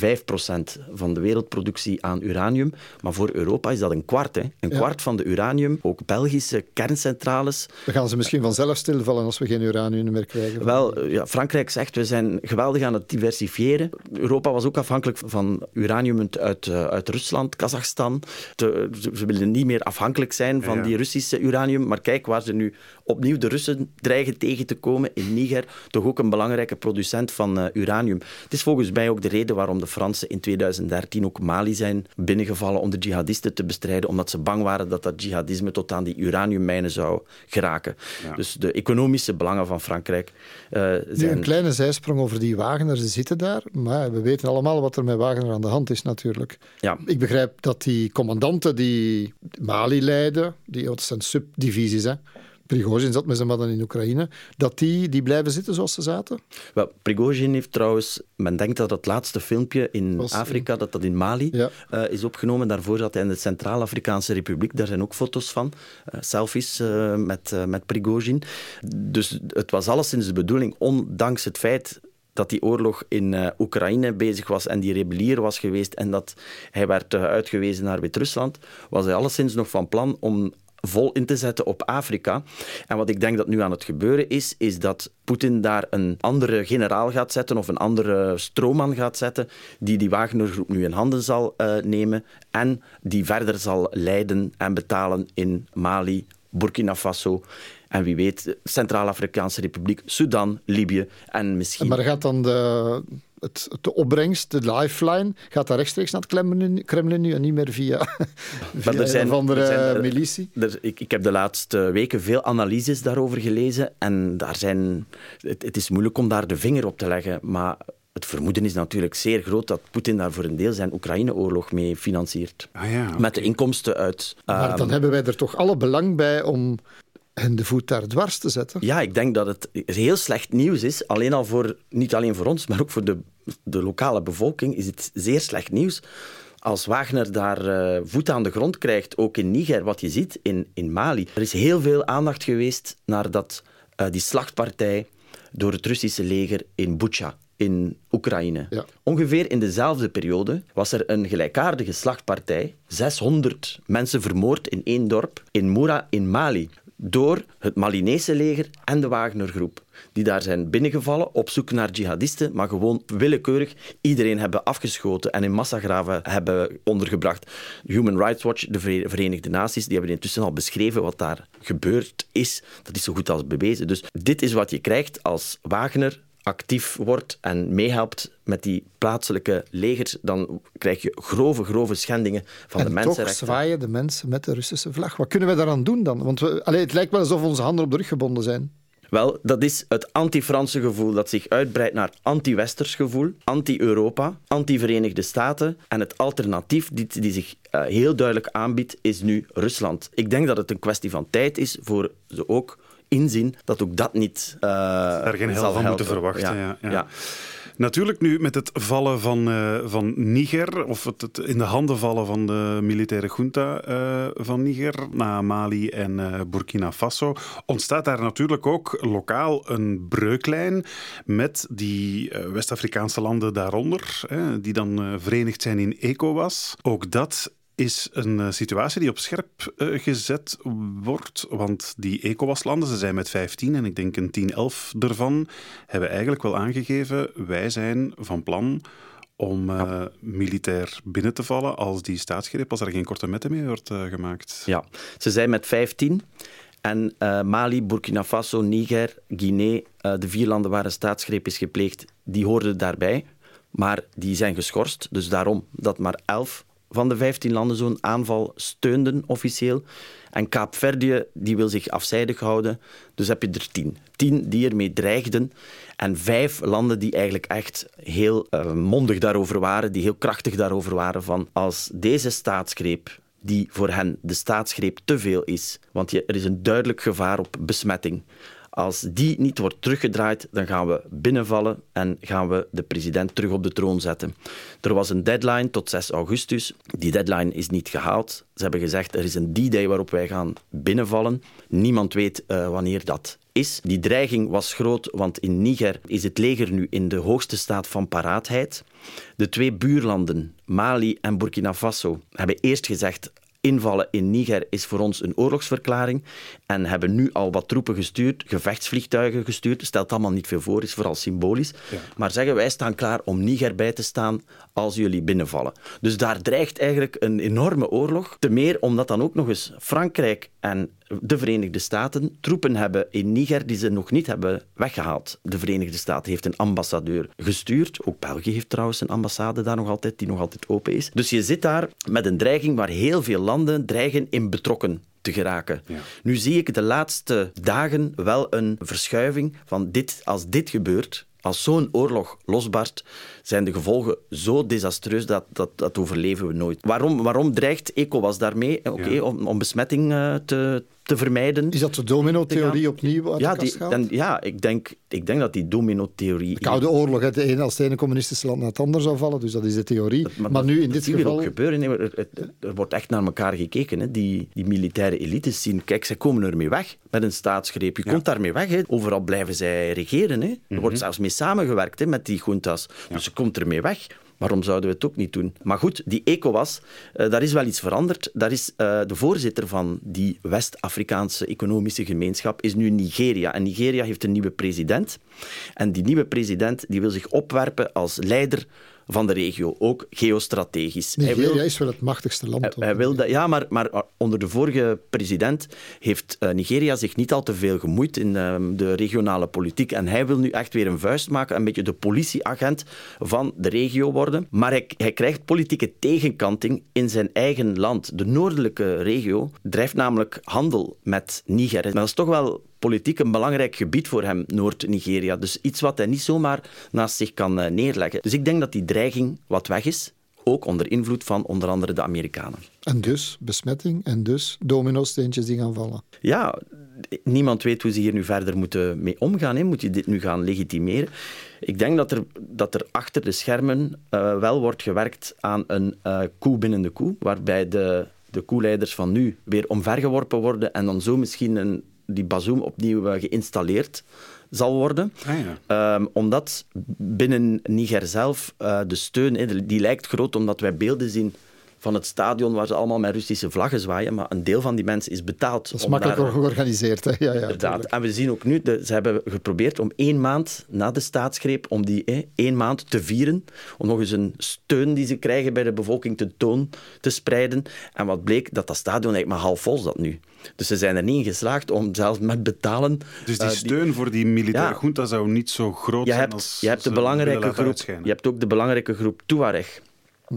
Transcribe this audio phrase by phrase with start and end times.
[0.92, 2.72] van de wereldproductie aan uranium.
[3.00, 4.34] Maar voor Europa is dat een kwart.
[4.34, 4.42] Hè.
[4.60, 4.76] Een ja.
[4.76, 5.78] kwart van de uranium.
[5.82, 7.66] Ook Belgische kerncentrales.
[7.84, 10.64] We gaan ze misschien vanzelf stilvallen als we geen uranium meer krijgen.
[10.64, 13.90] Wel, ja, Frankrijk zegt we zijn geweldig aan het diversifiëren.
[14.12, 18.22] Europa was ook afhankelijk van uranium uit, uit Rusland, Kazachstan.
[18.54, 20.82] Te, ze willen niet meer afhankelijk zijn van ja.
[20.82, 21.86] die Russische uranium.
[21.86, 22.74] Maar kijk waar ze nu
[23.04, 25.64] opnieuw de Russen dreigen tegen te komen in Niger.
[25.88, 28.18] Toch ook een belangrijke producent van uh, uranium.
[28.42, 32.06] Het is volgens mij ook de reden waarom de Fransen in 2013 ook Mali zijn
[32.16, 36.04] binnengevallen om de jihadisten te bestrijden, omdat ze bang waren dat dat jihadisme tot aan
[36.04, 37.96] die uraniummijnen zou geraken.
[38.22, 38.34] Ja.
[38.34, 40.32] Dus de economische belangen van Frankrijk
[40.70, 41.04] uh, zijn...
[41.16, 44.96] Nu een kleine zijsprong over die Wagner, ze zitten daar, maar we weten allemaal wat
[44.96, 46.58] er met Wagner aan de hand is natuurlijk.
[46.78, 46.98] Ja.
[47.06, 52.14] Ik begrijp dat die commandanten die Mali leiden, die, dat zijn subdivisies, hè,
[52.66, 56.38] Prigozhin zat met zijn mannen in Oekraïne, dat die, die blijven zitten zoals ze zaten?
[56.74, 61.04] Wel, Prigozhin heeft trouwens, men denkt dat het laatste filmpje in Was Afrika, dat dat
[61.04, 61.70] in Mali ja.
[61.90, 62.68] uh, is opgenomen.
[62.68, 65.72] Daarvoor zat hij in de Centraal-Afrikaanse Republiek, daar zijn ook foto's van,
[66.14, 68.42] uh, selfies uh, met, met Prigozhin.
[68.96, 72.00] Dus het was alleszins de bedoeling, ondanks het feit
[72.32, 76.34] dat die oorlog in uh, Oekraïne bezig was en die rebellier was geweest en dat
[76.70, 78.58] hij werd uh, uitgewezen naar Wit-Rusland,
[78.90, 80.52] was hij alleszins nog van plan om
[80.86, 82.42] vol in te zetten op Afrika.
[82.86, 86.16] En wat ik denk dat nu aan het gebeuren is, is dat Poetin daar een
[86.20, 90.92] andere generaal gaat zetten of een andere stroomman gaat zetten die die Wagnergroep nu in
[90.92, 97.42] handen zal uh, nemen en die verder zal leiden en betalen in Mali, Burkina Faso
[97.94, 101.88] en wie weet Centraal-Afrikaanse Republiek, Sudan, Libië en misschien...
[101.88, 103.02] Maar gaat dan de,
[103.38, 107.54] het, de opbrengst, de lifeline, gaat dat rechtstreeks naar het Kremlin, Kremlin nu en niet
[107.54, 107.98] meer via,
[108.76, 110.50] via er zijn, een of andere er, militie?
[110.54, 115.06] Er, ik, ik heb de laatste weken veel analyses daarover gelezen en daar zijn,
[115.38, 117.76] het, het is moeilijk om daar de vinger op te leggen, maar
[118.12, 121.96] het vermoeden is natuurlijk zeer groot dat Poetin daar voor een deel zijn Oekraïne-oorlog mee
[121.96, 122.68] financiert.
[122.72, 123.20] Ah ja, okay.
[123.20, 124.36] Met de inkomsten uit...
[124.36, 126.78] Uh, maar dan hebben wij er toch alle belang bij om
[127.34, 128.80] en de voet daar dwars te zetten.
[128.86, 131.06] Ja, ik denk dat het heel slecht nieuws is.
[131.06, 133.18] Alleen al voor, niet alleen voor ons, maar ook voor de,
[133.62, 136.02] de lokale bevolking is het zeer slecht nieuws.
[136.58, 140.38] Als Wagner daar uh, voet aan de grond krijgt, ook in Niger, wat je ziet
[140.42, 141.28] in, in Mali.
[141.34, 143.62] Er is heel veel aandacht geweest naar dat,
[144.00, 145.06] uh, die slachtpartij
[145.52, 148.66] door het Russische leger in Bucha in Oekraïne.
[148.70, 148.84] Ja.
[149.02, 152.74] Ongeveer in dezelfde periode was er een gelijkaardige slachtpartij.
[152.86, 159.00] 600 mensen vermoord in één dorp in Moura in Mali door het Malinese leger en
[159.00, 159.82] de Wagnergroep.
[160.12, 165.44] Die daar zijn binnengevallen op zoek naar jihadisten, maar gewoon willekeurig iedereen hebben afgeschoten en
[165.44, 167.50] in massagraven hebben ondergebracht.
[167.84, 172.62] Human Rights Watch, de Verenigde Naties, die hebben intussen al beschreven wat daar gebeurd is.
[172.82, 173.86] Dat is zo goed als bewezen.
[173.86, 179.64] Dus dit is wat je krijgt als Wagner actief wordt en meehelpt met die plaatselijke
[179.70, 183.38] legers, dan krijg je grove, grove schendingen van en de mensenrechten.
[183.38, 185.16] toch zwaaien de mensen met de Russische vlag.
[185.16, 186.22] Wat kunnen we daaraan doen dan?
[186.22, 188.72] Want we, allez, het lijkt wel alsof onze handen op de rug gebonden zijn.
[189.14, 195.78] Wel, dat is het anti-Franse gevoel dat zich uitbreidt naar anti-Westers gevoel, anti-Europa, anti-Verenigde Staten.
[195.88, 200.10] En het alternatief die, die zich uh, heel duidelijk aanbiedt, is nu Rusland.
[200.14, 202.78] Ik denk dat het een kwestie van tijd is voor ze ook
[203.14, 206.56] inzien dat ook dat niet uh, Daar geen hel van moeten verwachten.
[206.56, 206.90] Ja, ja.
[206.90, 207.06] ja.
[207.76, 211.98] Natuurlijk nu met het vallen van, uh, van Niger, of het, het, in de handen
[211.98, 217.32] vallen van de militaire junta uh, van Niger, na Mali en uh, Burkina Faso,
[217.66, 220.84] ontstaat daar natuurlijk ook lokaal een breuklijn
[221.24, 224.20] met die West-Afrikaanse landen daaronder,
[224.60, 226.74] die dan verenigd zijn in ECOWAS.
[226.82, 230.56] Ook dat is een situatie die op scherp uh, gezet
[231.02, 231.46] wordt.
[231.48, 235.48] Want die ECOWAS-landen, ze zijn met 15 en ik denk een 10, 11 ervan,
[235.86, 238.80] hebben eigenlijk wel aangegeven: wij zijn van plan
[239.36, 243.64] om uh, militair binnen te vallen als die staatsgreep, als er geen korte metten mee
[243.64, 244.62] wordt uh, gemaakt.
[244.66, 244.84] Ja,
[245.18, 246.22] ze zijn met 15.
[246.80, 252.46] En Mali, Burkina Faso, Niger, Guinea, de vier landen waar een staatsgreep is gepleegd, die
[252.46, 253.24] hoorden daarbij.
[253.70, 255.08] Maar die zijn geschorst.
[255.10, 259.82] Dus daarom dat maar 11 van de 15 landen zo'n aanval steunden officieel.
[260.30, 262.80] En Kaapverdië die wil zich afzijdig houden.
[263.14, 263.96] Dus heb je er tien.
[264.16, 265.52] Tien die ermee dreigden.
[265.96, 270.94] En vijf landen die eigenlijk echt heel uh, mondig daarover waren, die heel krachtig daarover
[270.94, 276.34] waren van als deze staatsgreep die voor hen de staatsgreep te veel is, want er
[276.34, 278.22] is een duidelijk gevaar op besmetting.
[278.74, 283.50] Als die niet wordt teruggedraaid, dan gaan we binnenvallen en gaan we de president terug
[283.50, 284.34] op de troon zetten.
[284.80, 286.72] Er was een deadline tot 6 augustus.
[286.98, 288.44] Die deadline is niet gehaald.
[288.54, 291.42] Ze hebben gezegd er is een D-day waarop wij gaan binnenvallen.
[291.68, 293.80] Niemand weet uh, wanneer dat is.
[293.82, 297.86] Die dreiging was groot, want in Niger is het leger nu in de hoogste staat
[297.86, 298.84] van paraatheid.
[299.36, 303.32] De twee buurlanden, Mali en Burkina Faso, hebben eerst gezegd
[303.64, 306.22] invallen in Niger is voor ons een oorlogsverklaring.
[306.66, 309.86] En hebben nu al wat troepen gestuurd, gevechtsvliegtuigen gestuurd.
[309.86, 311.72] Stelt allemaal niet veel voor, is vooral symbolisch.
[312.16, 315.72] Maar zeggen wij staan klaar om Niger bij te staan als jullie binnenvallen.
[316.00, 318.36] Dus daar dreigt eigenlijk een enorme oorlog.
[318.38, 323.32] Te meer omdat dan ook nog eens Frankrijk en de Verenigde Staten troepen hebben in
[323.32, 325.38] Niger die ze nog niet hebben weggehaald.
[325.42, 328.06] De Verenigde Staten heeft een ambassadeur gestuurd.
[328.06, 331.10] Ook België heeft trouwens een ambassade daar nog altijd, die nog altijd open is.
[331.14, 335.32] Dus je zit daar met een dreiging waar heel veel landen dreigen in betrokken te
[335.32, 335.82] geraken.
[336.22, 341.62] Nu zie ik de laatste dagen wel een verschuiving van dit, als dit gebeurt, als
[341.62, 343.04] zo'n oorlog losbarst,
[343.46, 346.78] zijn de gevolgen zo desastreus dat, dat, dat overleven we nooit.
[346.80, 348.80] Waarom, waarom dreigt ECOWAS daarmee?
[348.84, 351.70] Oké, om, om besmetting uh, te, te vermijden.
[351.70, 355.40] Is dat de domino-theorie opnieuw uit ja, de kast dan, ja, ik denk, ik denk
[355.40, 356.54] dat die domino-theorie...
[356.54, 359.40] De Koude Oorlog, het ene, als het ene communistische land naar het ander zou vallen,
[359.40, 360.26] dus dat is de theorie.
[360.50, 361.32] maar, nu in dit geval...
[361.32, 361.82] ook gebeuren.
[361.82, 362.28] er,
[362.60, 364.00] er, wordt echt naar elkaar gekeken.
[364.00, 364.10] Hè.
[364.10, 367.96] Die, die militaire elites zien, kijk, zij komen ermee weg met een staatsgreep.
[367.96, 368.68] Je komt daarmee weg.
[368.68, 368.80] Hè.
[368.86, 370.40] Overal blijven zij regeren.
[370.40, 370.48] Hè.
[370.48, 370.96] Er wordt mhm.
[370.96, 372.86] zelfs mee samengewerkt hè, met die juntas.
[373.08, 374.06] Dus ze komt ermee weg.
[374.36, 375.54] Waarom zouden we het ook niet doen?
[375.62, 376.80] Maar goed, die ECOWAS,
[377.16, 378.30] uh, daar is wel iets veranderd.
[378.32, 383.54] Daar is uh, de voorzitter van die West-Afrikaanse economische gemeenschap is nu Nigeria.
[383.54, 385.18] En Nigeria heeft een nieuwe president.
[385.74, 388.66] En die nieuwe president die wil zich opwerpen als leider
[389.06, 391.16] van de regio, ook geostrategisch.
[391.16, 392.74] Nigeria wil, is wel het machtigste land.
[392.78, 395.66] Hij, wil dat, ja, maar, maar onder de vorige president
[395.98, 399.92] heeft uh, Nigeria zich niet al te veel gemoeid in uh, de regionale politiek.
[399.92, 402.84] En hij wil nu echt weer een vuist maken, een beetje de politieagent
[403.18, 404.46] van de regio worden.
[404.50, 408.18] Maar hij, hij krijgt politieke tegenkanting in zijn eigen land.
[408.18, 411.82] De noordelijke regio drijft namelijk handel met Niger.
[411.82, 415.36] Maar dat is toch wel politiek een belangrijk gebied voor hem, Noord-Nigeria.
[415.36, 418.22] Dus iets wat hij niet zomaar naast zich kan eh, neerleggen.
[418.22, 420.12] Dus ik denk dat die dreiging wat weg is,
[420.44, 422.58] ook onder invloed van onder andere de Amerikanen.
[422.82, 426.02] En dus besmetting en dus domino-steentjes die gaan vallen.
[426.20, 426.58] Ja,
[427.24, 429.56] niemand weet hoe ze hier nu verder moeten mee omgaan.
[429.56, 429.64] Hè.
[429.64, 431.08] Moet je dit nu gaan legitimeren?
[431.60, 435.94] Ik denk dat er, dat er achter de schermen uh, wel wordt gewerkt aan een
[436.06, 440.84] uh, koe binnen de koe, waarbij de, de koeleiders van nu weer omvergeworpen worden en
[440.84, 444.04] dan zo misschien een die bazoom opnieuw eh, geïnstalleerd
[444.50, 445.12] zal worden.
[445.26, 445.34] Ah,
[445.68, 445.94] ja.
[445.94, 446.64] um, omdat
[446.96, 451.34] binnen Niger zelf uh, de steun, die lijkt groot omdat wij beelden zien
[451.84, 454.84] van het stadion waar ze allemaal met Russische vlaggen zwaaien, maar een deel van die
[454.84, 455.70] mensen is betaald.
[455.70, 457.04] Dat is makkelijker georganiseerd.
[457.04, 457.10] Hè?
[457.18, 457.84] Ja, ja, inderdaad.
[457.84, 461.66] En we zien ook nu, de, ze hebben geprobeerd om één maand na de staatsgreep,
[461.68, 463.44] om die eh, één maand te vieren,
[463.78, 467.62] om nog eens een steun die ze krijgen bij de bevolking te toon te spreiden.
[467.92, 470.20] En wat bleek, dat dat stadion eigenlijk maar half vol zat nu.
[470.56, 472.98] Dus ze zijn er niet in geslaagd om zelfs met betalen...
[473.24, 476.32] Dus die uh, steun voor die militaire ja, junta zou niet zo groot zijn hebt,
[476.32, 479.80] als je hebt de belangrijke groep, Je hebt ook de belangrijke groep Tuareg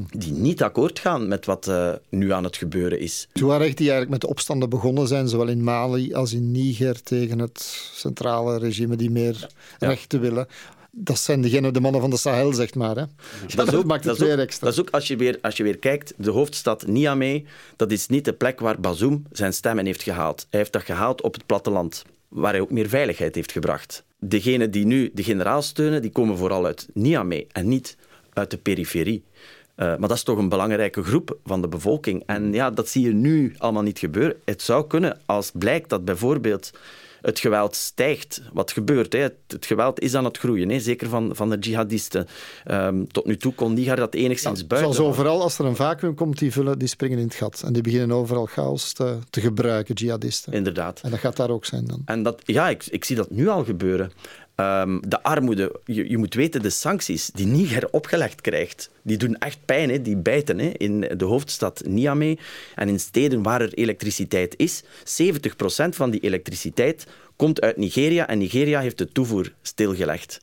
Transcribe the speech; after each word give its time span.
die 0.09 0.31
niet 0.31 0.63
akkoord 0.63 0.99
gaan 0.99 1.27
met 1.27 1.45
wat 1.45 1.67
uh, 1.67 1.91
nu 2.09 2.31
aan 2.31 2.43
het 2.43 2.57
gebeuren 2.57 2.99
is. 2.99 3.27
Tuareg 3.33 3.73
die 3.73 3.89
eigenlijk 3.89 4.09
met 4.09 4.21
de 4.21 4.27
opstanden 4.27 4.69
begonnen 4.69 5.07
zijn, 5.07 5.27
zowel 5.27 5.47
in 5.47 5.63
Mali 5.63 6.13
als 6.13 6.33
in 6.33 6.51
Niger, 6.51 7.03
tegen 7.03 7.39
het 7.39 7.61
centrale 7.93 8.57
regime 8.57 8.95
die 8.95 9.09
meer 9.09 9.49
ja. 9.79 9.87
rechten 9.87 10.19
willen. 10.19 10.47
Dat 10.91 11.19
zijn 11.19 11.41
degene, 11.41 11.71
de 11.71 11.79
mannen 11.79 12.01
van 12.01 12.09
de 12.09 12.17
Sahel, 12.17 12.53
zeg 12.53 12.73
maar. 12.73 12.95
Hè. 12.95 13.03
Dat, 13.55 13.75
ook, 13.75 13.85
maakt 13.85 14.03
het 14.03 14.17
dat 14.17 14.27
weer 14.27 14.39
extra. 14.39 14.65
Dat 14.65 14.73
is 14.73 14.81
ook, 14.81 14.89
als 14.89 15.07
je, 15.07 15.15
weer, 15.15 15.37
als 15.41 15.57
je 15.57 15.63
weer 15.63 15.77
kijkt, 15.77 16.13
de 16.17 16.31
hoofdstad 16.31 16.87
Niamey, 16.87 17.45
dat 17.75 17.91
is 17.91 18.07
niet 18.07 18.25
de 18.25 18.33
plek 18.33 18.59
waar 18.59 18.79
Bazoum 18.79 19.23
zijn 19.31 19.53
stemmen 19.53 19.85
heeft 19.85 20.03
gehaald. 20.03 20.47
Hij 20.49 20.59
heeft 20.59 20.73
dat 20.73 20.83
gehaald 20.83 21.21
op 21.21 21.33
het 21.33 21.45
platteland, 21.45 22.05
waar 22.27 22.51
hij 22.51 22.61
ook 22.61 22.71
meer 22.71 22.89
veiligheid 22.89 23.35
heeft 23.35 23.51
gebracht. 23.51 24.03
Degenen 24.19 24.71
die 24.71 24.85
nu 24.85 25.11
de 25.13 25.23
generaal 25.23 25.61
steunen, 25.61 26.01
die 26.01 26.11
komen 26.11 26.37
vooral 26.37 26.65
uit 26.65 26.87
Niamey 26.93 27.47
en 27.51 27.67
niet 27.67 27.97
uit 28.33 28.51
de 28.51 28.57
periferie. 28.57 29.23
Uh, 29.77 29.85
maar 29.85 30.07
dat 30.07 30.17
is 30.17 30.23
toch 30.23 30.37
een 30.37 30.49
belangrijke 30.49 31.03
groep 31.03 31.37
van 31.45 31.61
de 31.61 31.67
bevolking. 31.67 32.23
En 32.25 32.53
ja, 32.53 32.71
dat 32.71 32.89
zie 32.89 33.05
je 33.05 33.13
nu 33.13 33.55
allemaal 33.57 33.83
niet 33.83 33.99
gebeuren. 33.99 34.37
Het 34.45 34.61
zou 34.61 34.87
kunnen 34.87 35.19
als 35.25 35.51
blijkt 35.53 35.89
dat 35.89 36.05
bijvoorbeeld 36.05 36.71
het 37.21 37.39
geweld 37.39 37.75
stijgt. 37.75 38.41
Wat 38.53 38.71
gebeurt? 38.71 39.13
Hè? 39.13 39.19
Het, 39.19 39.33
het, 39.47 39.65
geweld 39.65 39.99
is 39.99 40.15
aan 40.15 40.25
het 40.25 40.37
groeien, 40.37 40.69
hè? 40.69 40.79
zeker 40.79 41.09
van, 41.09 41.35
van 41.35 41.49
de 41.49 41.57
jihadisten. 41.57 42.27
Um, 42.71 43.11
tot 43.11 43.25
nu 43.25 43.37
toe 43.37 43.53
kon 43.53 43.73
Niger 43.73 43.95
dat 43.95 44.13
enigszins 44.13 44.59
ja, 44.59 44.65
buiten. 44.65 44.93
Zoals 44.93 45.09
overal, 45.09 45.41
als 45.41 45.59
er 45.59 45.65
een 45.65 45.75
vacuüm 45.75 46.15
komt, 46.15 46.39
die, 46.39 46.51
vullen, 46.51 46.79
die 46.79 46.87
springen 46.87 47.17
in 47.17 47.25
het 47.25 47.35
gat. 47.35 47.61
En 47.65 47.73
die 47.73 47.81
beginnen 47.81 48.15
overal 48.15 48.45
chaos 48.45 48.93
te, 48.93 49.17
te 49.29 49.41
gebruiken, 49.41 49.95
jihadisten. 49.95 50.53
Inderdaad. 50.53 51.01
En 51.03 51.09
dat 51.09 51.19
gaat 51.19 51.35
daar 51.35 51.49
ook 51.49 51.65
zijn 51.65 51.85
dan. 51.85 52.01
En 52.05 52.23
dat, 52.23 52.41
ja, 52.45 52.69
ik, 52.69 52.85
ik 52.85 53.05
zie 53.05 53.15
dat 53.15 53.31
nu 53.31 53.47
al 53.47 53.63
gebeuren. 53.63 54.11
Ehm, 54.57 54.99
de 55.07 55.23
armoede, 55.23 55.79
je, 55.85 56.09
je, 56.09 56.17
moet 56.17 56.33
weten, 56.33 56.61
de 56.61 56.69
sancties 56.69 57.29
die 57.33 57.45
Niger 57.45 57.89
opgelegd 57.91 58.41
krijgt, 58.41 58.89
die 59.01 59.17
doen 59.17 59.37
echt 59.37 59.57
pijn, 59.65 59.89
hè? 59.89 60.01
die 60.01 60.15
bijten. 60.15 60.59
Hè? 60.59 60.67
In 60.67 60.99
de 61.17 61.25
hoofdstad 61.25 61.81
Niamey 61.85 62.37
en 62.75 62.87
in 62.87 62.99
steden 62.99 63.43
waar 63.43 63.61
er 63.61 63.73
elektriciteit 63.73 64.53
is, 64.57 64.83
70% 64.83 64.85
van 65.89 66.09
die 66.09 66.19
elektriciteit 66.19 67.07
komt 67.35 67.61
uit 67.61 67.77
Nigeria 67.77 68.27
en 68.27 68.37
Nigeria 68.37 68.79
heeft 68.79 68.97
de 68.97 69.11
toevoer 69.11 69.53
stilgelegd. 69.61 70.41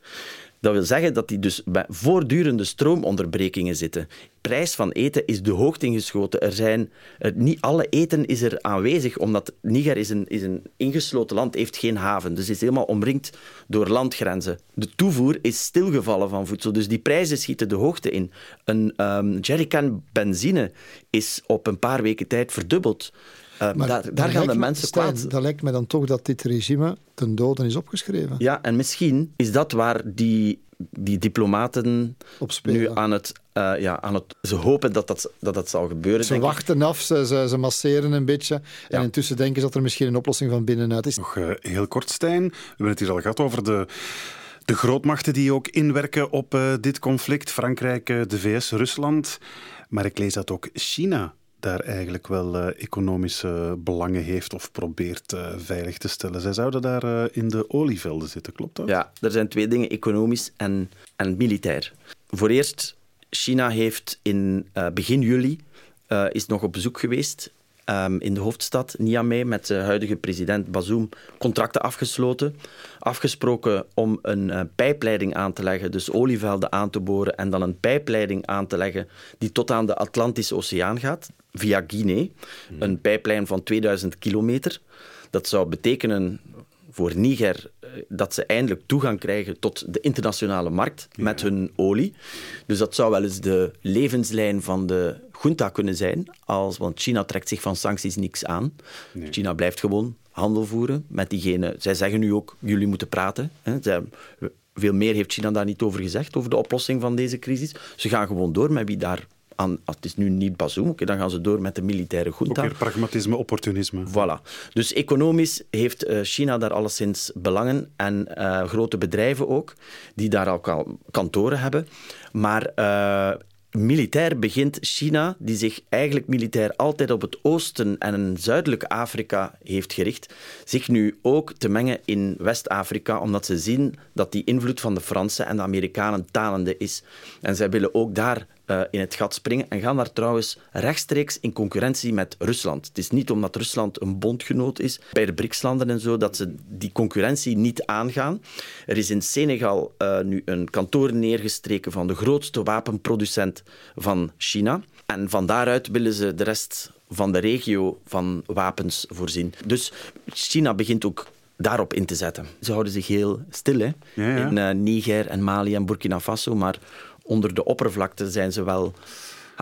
Dat 0.64 0.72
wil 0.72 0.82
zeggen 0.82 1.14
dat 1.14 1.28
die 1.28 1.38
dus 1.38 1.62
bij 1.64 1.84
voortdurende 1.88 2.64
stroomonderbrekingen 2.64 3.76
zitten. 3.76 4.08
Prijs 4.40 4.74
van 4.74 4.90
eten 4.90 5.26
is 5.26 5.42
de 5.42 5.50
hoogte 5.50 5.86
ingeschoten. 5.86 6.40
Er 6.40 6.52
zijn, 6.52 6.92
niet 7.34 7.60
alle 7.60 7.86
eten 7.90 8.26
is 8.26 8.42
er 8.42 8.58
aanwezig, 8.62 9.18
omdat 9.18 9.52
Niger 9.60 9.96
is 9.96 10.08
een, 10.08 10.26
is 10.28 10.42
een 10.42 10.62
ingesloten 10.76 11.36
land, 11.36 11.54
heeft 11.54 11.76
geen 11.76 11.96
haven. 11.96 12.34
Dus 12.34 12.48
is 12.48 12.60
helemaal 12.60 12.84
omringd 12.84 13.30
door 13.66 13.88
landgrenzen. 13.88 14.58
De 14.74 14.88
toevoer 14.96 15.38
is 15.42 15.62
stilgevallen 15.64 16.28
van 16.28 16.46
voedsel, 16.46 16.72
dus 16.72 16.88
die 16.88 16.98
prijzen 16.98 17.38
schieten 17.38 17.68
de 17.68 17.74
hoogte 17.74 18.10
in. 18.10 18.30
Een 18.64 18.92
um, 18.96 19.38
jerrycan 19.38 20.04
benzine 20.12 20.72
is 21.10 21.42
op 21.46 21.66
een 21.66 21.78
paar 21.78 22.02
weken 22.02 22.26
tijd 22.26 22.52
verdubbeld. 22.52 23.12
Maar 23.58 23.86
daar, 23.86 24.14
daar 24.14 24.28
gaan 24.28 24.46
de 24.46 24.54
mensen 24.54 24.86
Stijn, 24.86 25.12
kwaad. 25.12 25.30
Dat 25.30 25.42
lijkt 25.42 25.62
me 25.62 25.70
dan 25.70 25.86
toch 25.86 26.06
dat 26.06 26.26
dit 26.26 26.42
regime 26.42 26.96
ten 27.14 27.34
doden 27.34 27.66
is 27.66 27.76
opgeschreven. 27.76 28.34
Ja, 28.38 28.62
en 28.62 28.76
misschien 28.76 29.32
is 29.36 29.52
dat 29.52 29.72
waar 29.72 30.00
die, 30.04 30.62
die 30.90 31.18
diplomaten 31.18 32.16
nu 32.62 32.90
aan 32.90 33.10
het, 33.10 33.32
uh, 33.54 33.72
ja, 33.78 34.00
aan 34.00 34.14
het... 34.14 34.24
Ze 34.42 34.54
hopen 34.54 34.92
dat 34.92 35.06
dat, 35.06 35.30
dat, 35.40 35.54
dat 35.54 35.68
zal 35.68 35.88
gebeuren, 35.88 36.24
Ze 36.24 36.38
wachten 36.38 36.82
af, 36.82 37.00
ze, 37.00 37.26
ze, 37.26 37.46
ze, 37.48 37.56
masseren 37.56 38.12
een 38.12 38.24
beetje. 38.24 38.60
Ja. 38.88 38.98
En 38.98 39.02
intussen 39.02 39.36
denken 39.36 39.56
ze 39.60 39.66
dat 39.66 39.74
er 39.74 39.82
misschien 39.82 40.06
een 40.06 40.16
oplossing 40.16 40.50
van 40.50 40.64
binnenuit 40.64 41.06
is. 41.06 41.16
Nog 41.16 41.36
uh, 41.36 41.50
heel 41.60 41.88
kort, 41.88 42.10
Stijn. 42.10 42.48
We 42.48 42.54
hebben 42.66 42.88
het 42.88 42.98
hier 42.98 43.10
al 43.10 43.20
gehad 43.20 43.40
over 43.40 43.64
de... 43.64 43.86
De 44.64 44.74
grootmachten 44.74 45.32
die 45.32 45.52
ook 45.52 45.68
inwerken 45.68 46.30
op 46.30 46.54
uh, 46.54 46.74
dit 46.80 46.98
conflict, 46.98 47.50
Frankrijk, 47.50 48.06
de 48.06 48.38
VS, 48.38 48.70
Rusland. 48.70 49.38
Maar 49.88 50.04
ik 50.04 50.18
lees 50.18 50.32
dat 50.34 50.50
ook 50.50 50.68
China 50.72 51.34
daar 51.64 51.80
eigenlijk 51.80 52.26
wel 52.26 52.56
uh, 52.56 52.82
economische 52.82 53.76
belangen 53.78 54.22
heeft 54.22 54.54
of 54.54 54.72
probeert 54.72 55.32
uh, 55.32 55.48
veilig 55.56 55.98
te 55.98 56.08
stellen. 56.08 56.40
Zij 56.40 56.52
zouden 56.52 56.82
daar 56.82 57.04
uh, 57.04 57.24
in 57.32 57.48
de 57.48 57.70
olievelden 57.70 58.28
zitten, 58.28 58.52
klopt 58.52 58.76
dat? 58.76 58.88
Ja, 58.88 59.12
er 59.20 59.30
zijn 59.30 59.48
twee 59.48 59.68
dingen, 59.68 59.88
economisch 59.88 60.52
en, 60.56 60.90
en 61.16 61.36
militair. 61.36 61.92
Voor 62.28 62.48
eerst, 62.48 62.96
China 63.30 63.68
heeft 63.68 64.18
in 64.22 64.68
begin 64.94 65.20
juli 65.20 65.58
is 66.30 66.46
nog 66.46 66.62
op 66.62 66.72
bezoek 66.72 66.98
geweest 67.00 67.52
um, 67.84 68.20
in 68.20 68.34
de 68.34 68.40
hoofdstad 68.40 68.94
Niamey 68.98 69.44
met 69.44 69.66
de 69.66 69.74
huidige 69.74 70.16
president 70.16 70.70
Bazoum 70.70 71.08
contracten 71.38 71.82
afgesloten. 71.82 72.56
Afgesproken 72.98 73.86
om 73.94 74.18
een 74.22 74.48
uh, 74.48 74.60
pijpleiding 74.74 75.34
aan 75.34 75.52
te 75.52 75.62
leggen, 75.62 75.90
dus 75.90 76.10
olievelden 76.10 76.72
aan 76.72 76.90
te 76.90 77.00
boren 77.00 77.36
en 77.36 77.50
dan 77.50 77.62
een 77.62 77.80
pijpleiding 77.80 78.46
aan 78.46 78.66
te 78.66 78.76
leggen 78.76 79.08
die 79.38 79.52
tot 79.52 79.70
aan 79.70 79.86
de 79.86 79.94
Atlantische 79.94 80.54
Oceaan 80.54 81.00
gaat, 81.00 81.30
via 81.52 81.84
Guinea. 81.86 82.26
Hmm. 82.68 82.82
Een 82.82 83.00
pijplijn 83.00 83.46
van 83.46 83.62
2000 83.62 84.18
kilometer. 84.18 84.80
Dat 85.30 85.48
zou 85.48 85.66
betekenen 85.66 86.40
voor 86.94 87.16
Niger 87.16 87.70
dat 88.08 88.34
ze 88.34 88.44
eindelijk 88.46 88.82
toegang 88.86 89.20
krijgen 89.20 89.58
tot 89.58 89.92
de 89.92 90.00
internationale 90.00 90.70
markt 90.70 91.08
ja. 91.10 91.22
met 91.22 91.42
hun 91.42 91.72
olie. 91.76 92.14
Dus 92.66 92.78
dat 92.78 92.94
zou 92.94 93.10
wel 93.10 93.22
eens 93.22 93.40
de 93.40 93.72
levenslijn 93.80 94.62
van 94.62 94.86
de 94.86 95.16
junta 95.42 95.68
kunnen 95.68 95.96
zijn, 95.96 96.30
als, 96.44 96.78
want 96.78 97.00
China 97.00 97.24
trekt 97.24 97.48
zich 97.48 97.60
van 97.60 97.76
sancties 97.76 98.16
niks 98.16 98.44
aan. 98.44 98.72
Nee. 99.12 99.32
China 99.32 99.52
blijft 99.52 99.80
gewoon 99.80 100.16
handel 100.30 100.64
voeren 100.64 101.04
met 101.08 101.30
diegene. 101.30 101.74
Zij 101.78 101.94
zeggen 101.94 102.20
nu 102.20 102.34
ook, 102.34 102.56
jullie 102.58 102.86
moeten 102.86 103.08
praten. 103.08 103.50
Hè. 103.62 103.78
Zij, 103.80 104.02
veel 104.74 104.94
meer 104.94 105.14
heeft 105.14 105.32
China 105.32 105.50
daar 105.50 105.64
niet 105.64 105.82
over 105.82 106.00
gezegd, 106.00 106.36
over 106.36 106.50
de 106.50 106.56
oplossing 106.56 107.00
van 107.00 107.14
deze 107.14 107.38
crisis. 107.38 107.74
Ze 107.96 108.08
gaan 108.08 108.26
gewoon 108.26 108.52
door 108.52 108.72
met 108.72 108.88
wie 108.88 108.96
daar 108.96 109.26
aan, 109.56 109.78
het 109.84 110.04
is 110.04 110.16
nu 110.16 110.28
niet 110.28 110.56
Bazoum, 110.56 110.88
okay, 110.88 111.06
dan 111.06 111.18
gaan 111.18 111.30
ze 111.30 111.40
door 111.40 111.60
met 111.60 111.74
de 111.74 111.82
militaire 111.82 112.32
junta. 112.38 112.62
Ook 112.62 112.68
weer 112.68 112.78
pragmatisme, 112.78 113.36
opportunisme. 113.36 114.02
Voilà. 114.08 114.42
Dus 114.72 114.92
economisch 114.92 115.62
heeft 115.70 116.06
uh, 116.06 116.18
China 116.22 116.58
daar 116.58 116.72
alleszins 116.72 117.30
belangen 117.34 117.92
en 117.96 118.28
uh, 118.38 118.64
grote 118.64 118.98
bedrijven 118.98 119.48
ook, 119.48 119.74
die 120.14 120.28
daar 120.28 120.48
ook 120.48 120.68
al 120.68 120.98
kantoren 121.10 121.58
hebben. 121.58 121.88
Maar 122.32 122.70
uh, 122.76 123.30
militair 123.70 124.38
begint 124.38 124.78
China, 124.80 125.36
die 125.38 125.56
zich 125.56 125.80
eigenlijk 125.88 126.26
militair 126.26 126.76
altijd 126.76 127.10
op 127.10 127.20
het 127.20 127.38
oosten 127.42 127.98
en 127.98 128.36
zuidelijk 128.38 128.84
Afrika 128.84 129.58
heeft 129.62 129.92
gericht, 129.92 130.34
zich 130.64 130.88
nu 130.88 131.18
ook 131.22 131.52
te 131.52 131.68
mengen 131.68 131.98
in 132.04 132.34
West-Afrika, 132.38 133.18
omdat 133.18 133.46
ze 133.46 133.58
zien 133.58 133.94
dat 134.12 134.32
die 134.32 134.44
invloed 134.44 134.80
van 134.80 134.94
de 134.94 135.00
Fransen 135.00 135.46
en 135.46 135.56
de 135.56 135.62
Amerikanen 135.62 136.26
talende 136.30 136.76
is. 136.76 137.02
En 137.40 137.56
zij 137.56 137.70
willen 137.70 137.94
ook 137.94 138.14
daar 138.14 138.46
uh, 138.66 138.80
in 138.90 139.00
het 139.00 139.14
gat 139.14 139.34
springen 139.34 139.66
en 139.68 139.80
gaan 139.80 139.96
daar 139.96 140.12
trouwens 140.12 140.58
rechtstreeks 140.72 141.40
in 141.40 141.52
concurrentie 141.52 142.12
met 142.12 142.36
Rusland. 142.38 142.86
Het 142.86 142.98
is 142.98 143.10
niet 143.10 143.30
omdat 143.30 143.56
Rusland 143.56 144.02
een 144.02 144.18
bondgenoot 144.18 144.78
is 144.78 145.00
bij 145.12 145.26
de 145.26 145.32
BRICS-landen 145.32 145.90
en 145.90 146.00
zo 146.00 146.16
dat 146.16 146.36
ze 146.36 146.54
die 146.68 146.92
concurrentie 146.92 147.56
niet 147.56 147.84
aangaan. 147.86 148.42
Er 148.86 148.96
is 148.96 149.10
in 149.10 149.22
Senegal 149.22 149.94
uh, 149.98 150.20
nu 150.20 150.42
een 150.44 150.70
kantoor 150.70 151.14
neergestreken 151.14 151.92
van 151.92 152.06
de 152.06 152.14
grootste 152.14 152.62
wapenproducent 152.62 153.62
van 153.96 154.30
China. 154.36 154.80
En 155.06 155.30
van 155.30 155.46
daaruit 155.46 155.88
willen 155.88 156.12
ze 156.12 156.34
de 156.34 156.44
rest 156.44 156.92
van 157.10 157.32
de 157.32 157.38
regio 157.38 158.00
van 158.06 158.42
wapens 158.46 159.06
voorzien. 159.08 159.54
Dus 159.66 159.92
China 160.26 160.74
begint 160.74 161.04
ook 161.04 161.26
daarop 161.56 161.94
in 161.94 162.06
te 162.06 162.14
zetten. 162.14 162.46
Ze 162.60 162.72
houden 162.72 162.92
zich 162.92 163.06
heel 163.06 163.40
stil 163.50 163.78
hè? 163.78 163.90
Ja, 164.14 164.36
ja. 164.36 164.46
in 164.46 164.56
uh, 164.56 164.70
Niger 164.70 165.26
en 165.26 165.42
Mali 165.42 165.74
en 165.74 165.86
Burkina 165.86 166.20
Faso, 166.20 166.54
maar 166.54 166.78
onder 167.24 167.54
de 167.54 167.64
oppervlakte 167.64 168.30
zijn 168.30 168.52
ze 168.52 168.64
wel 168.64 168.92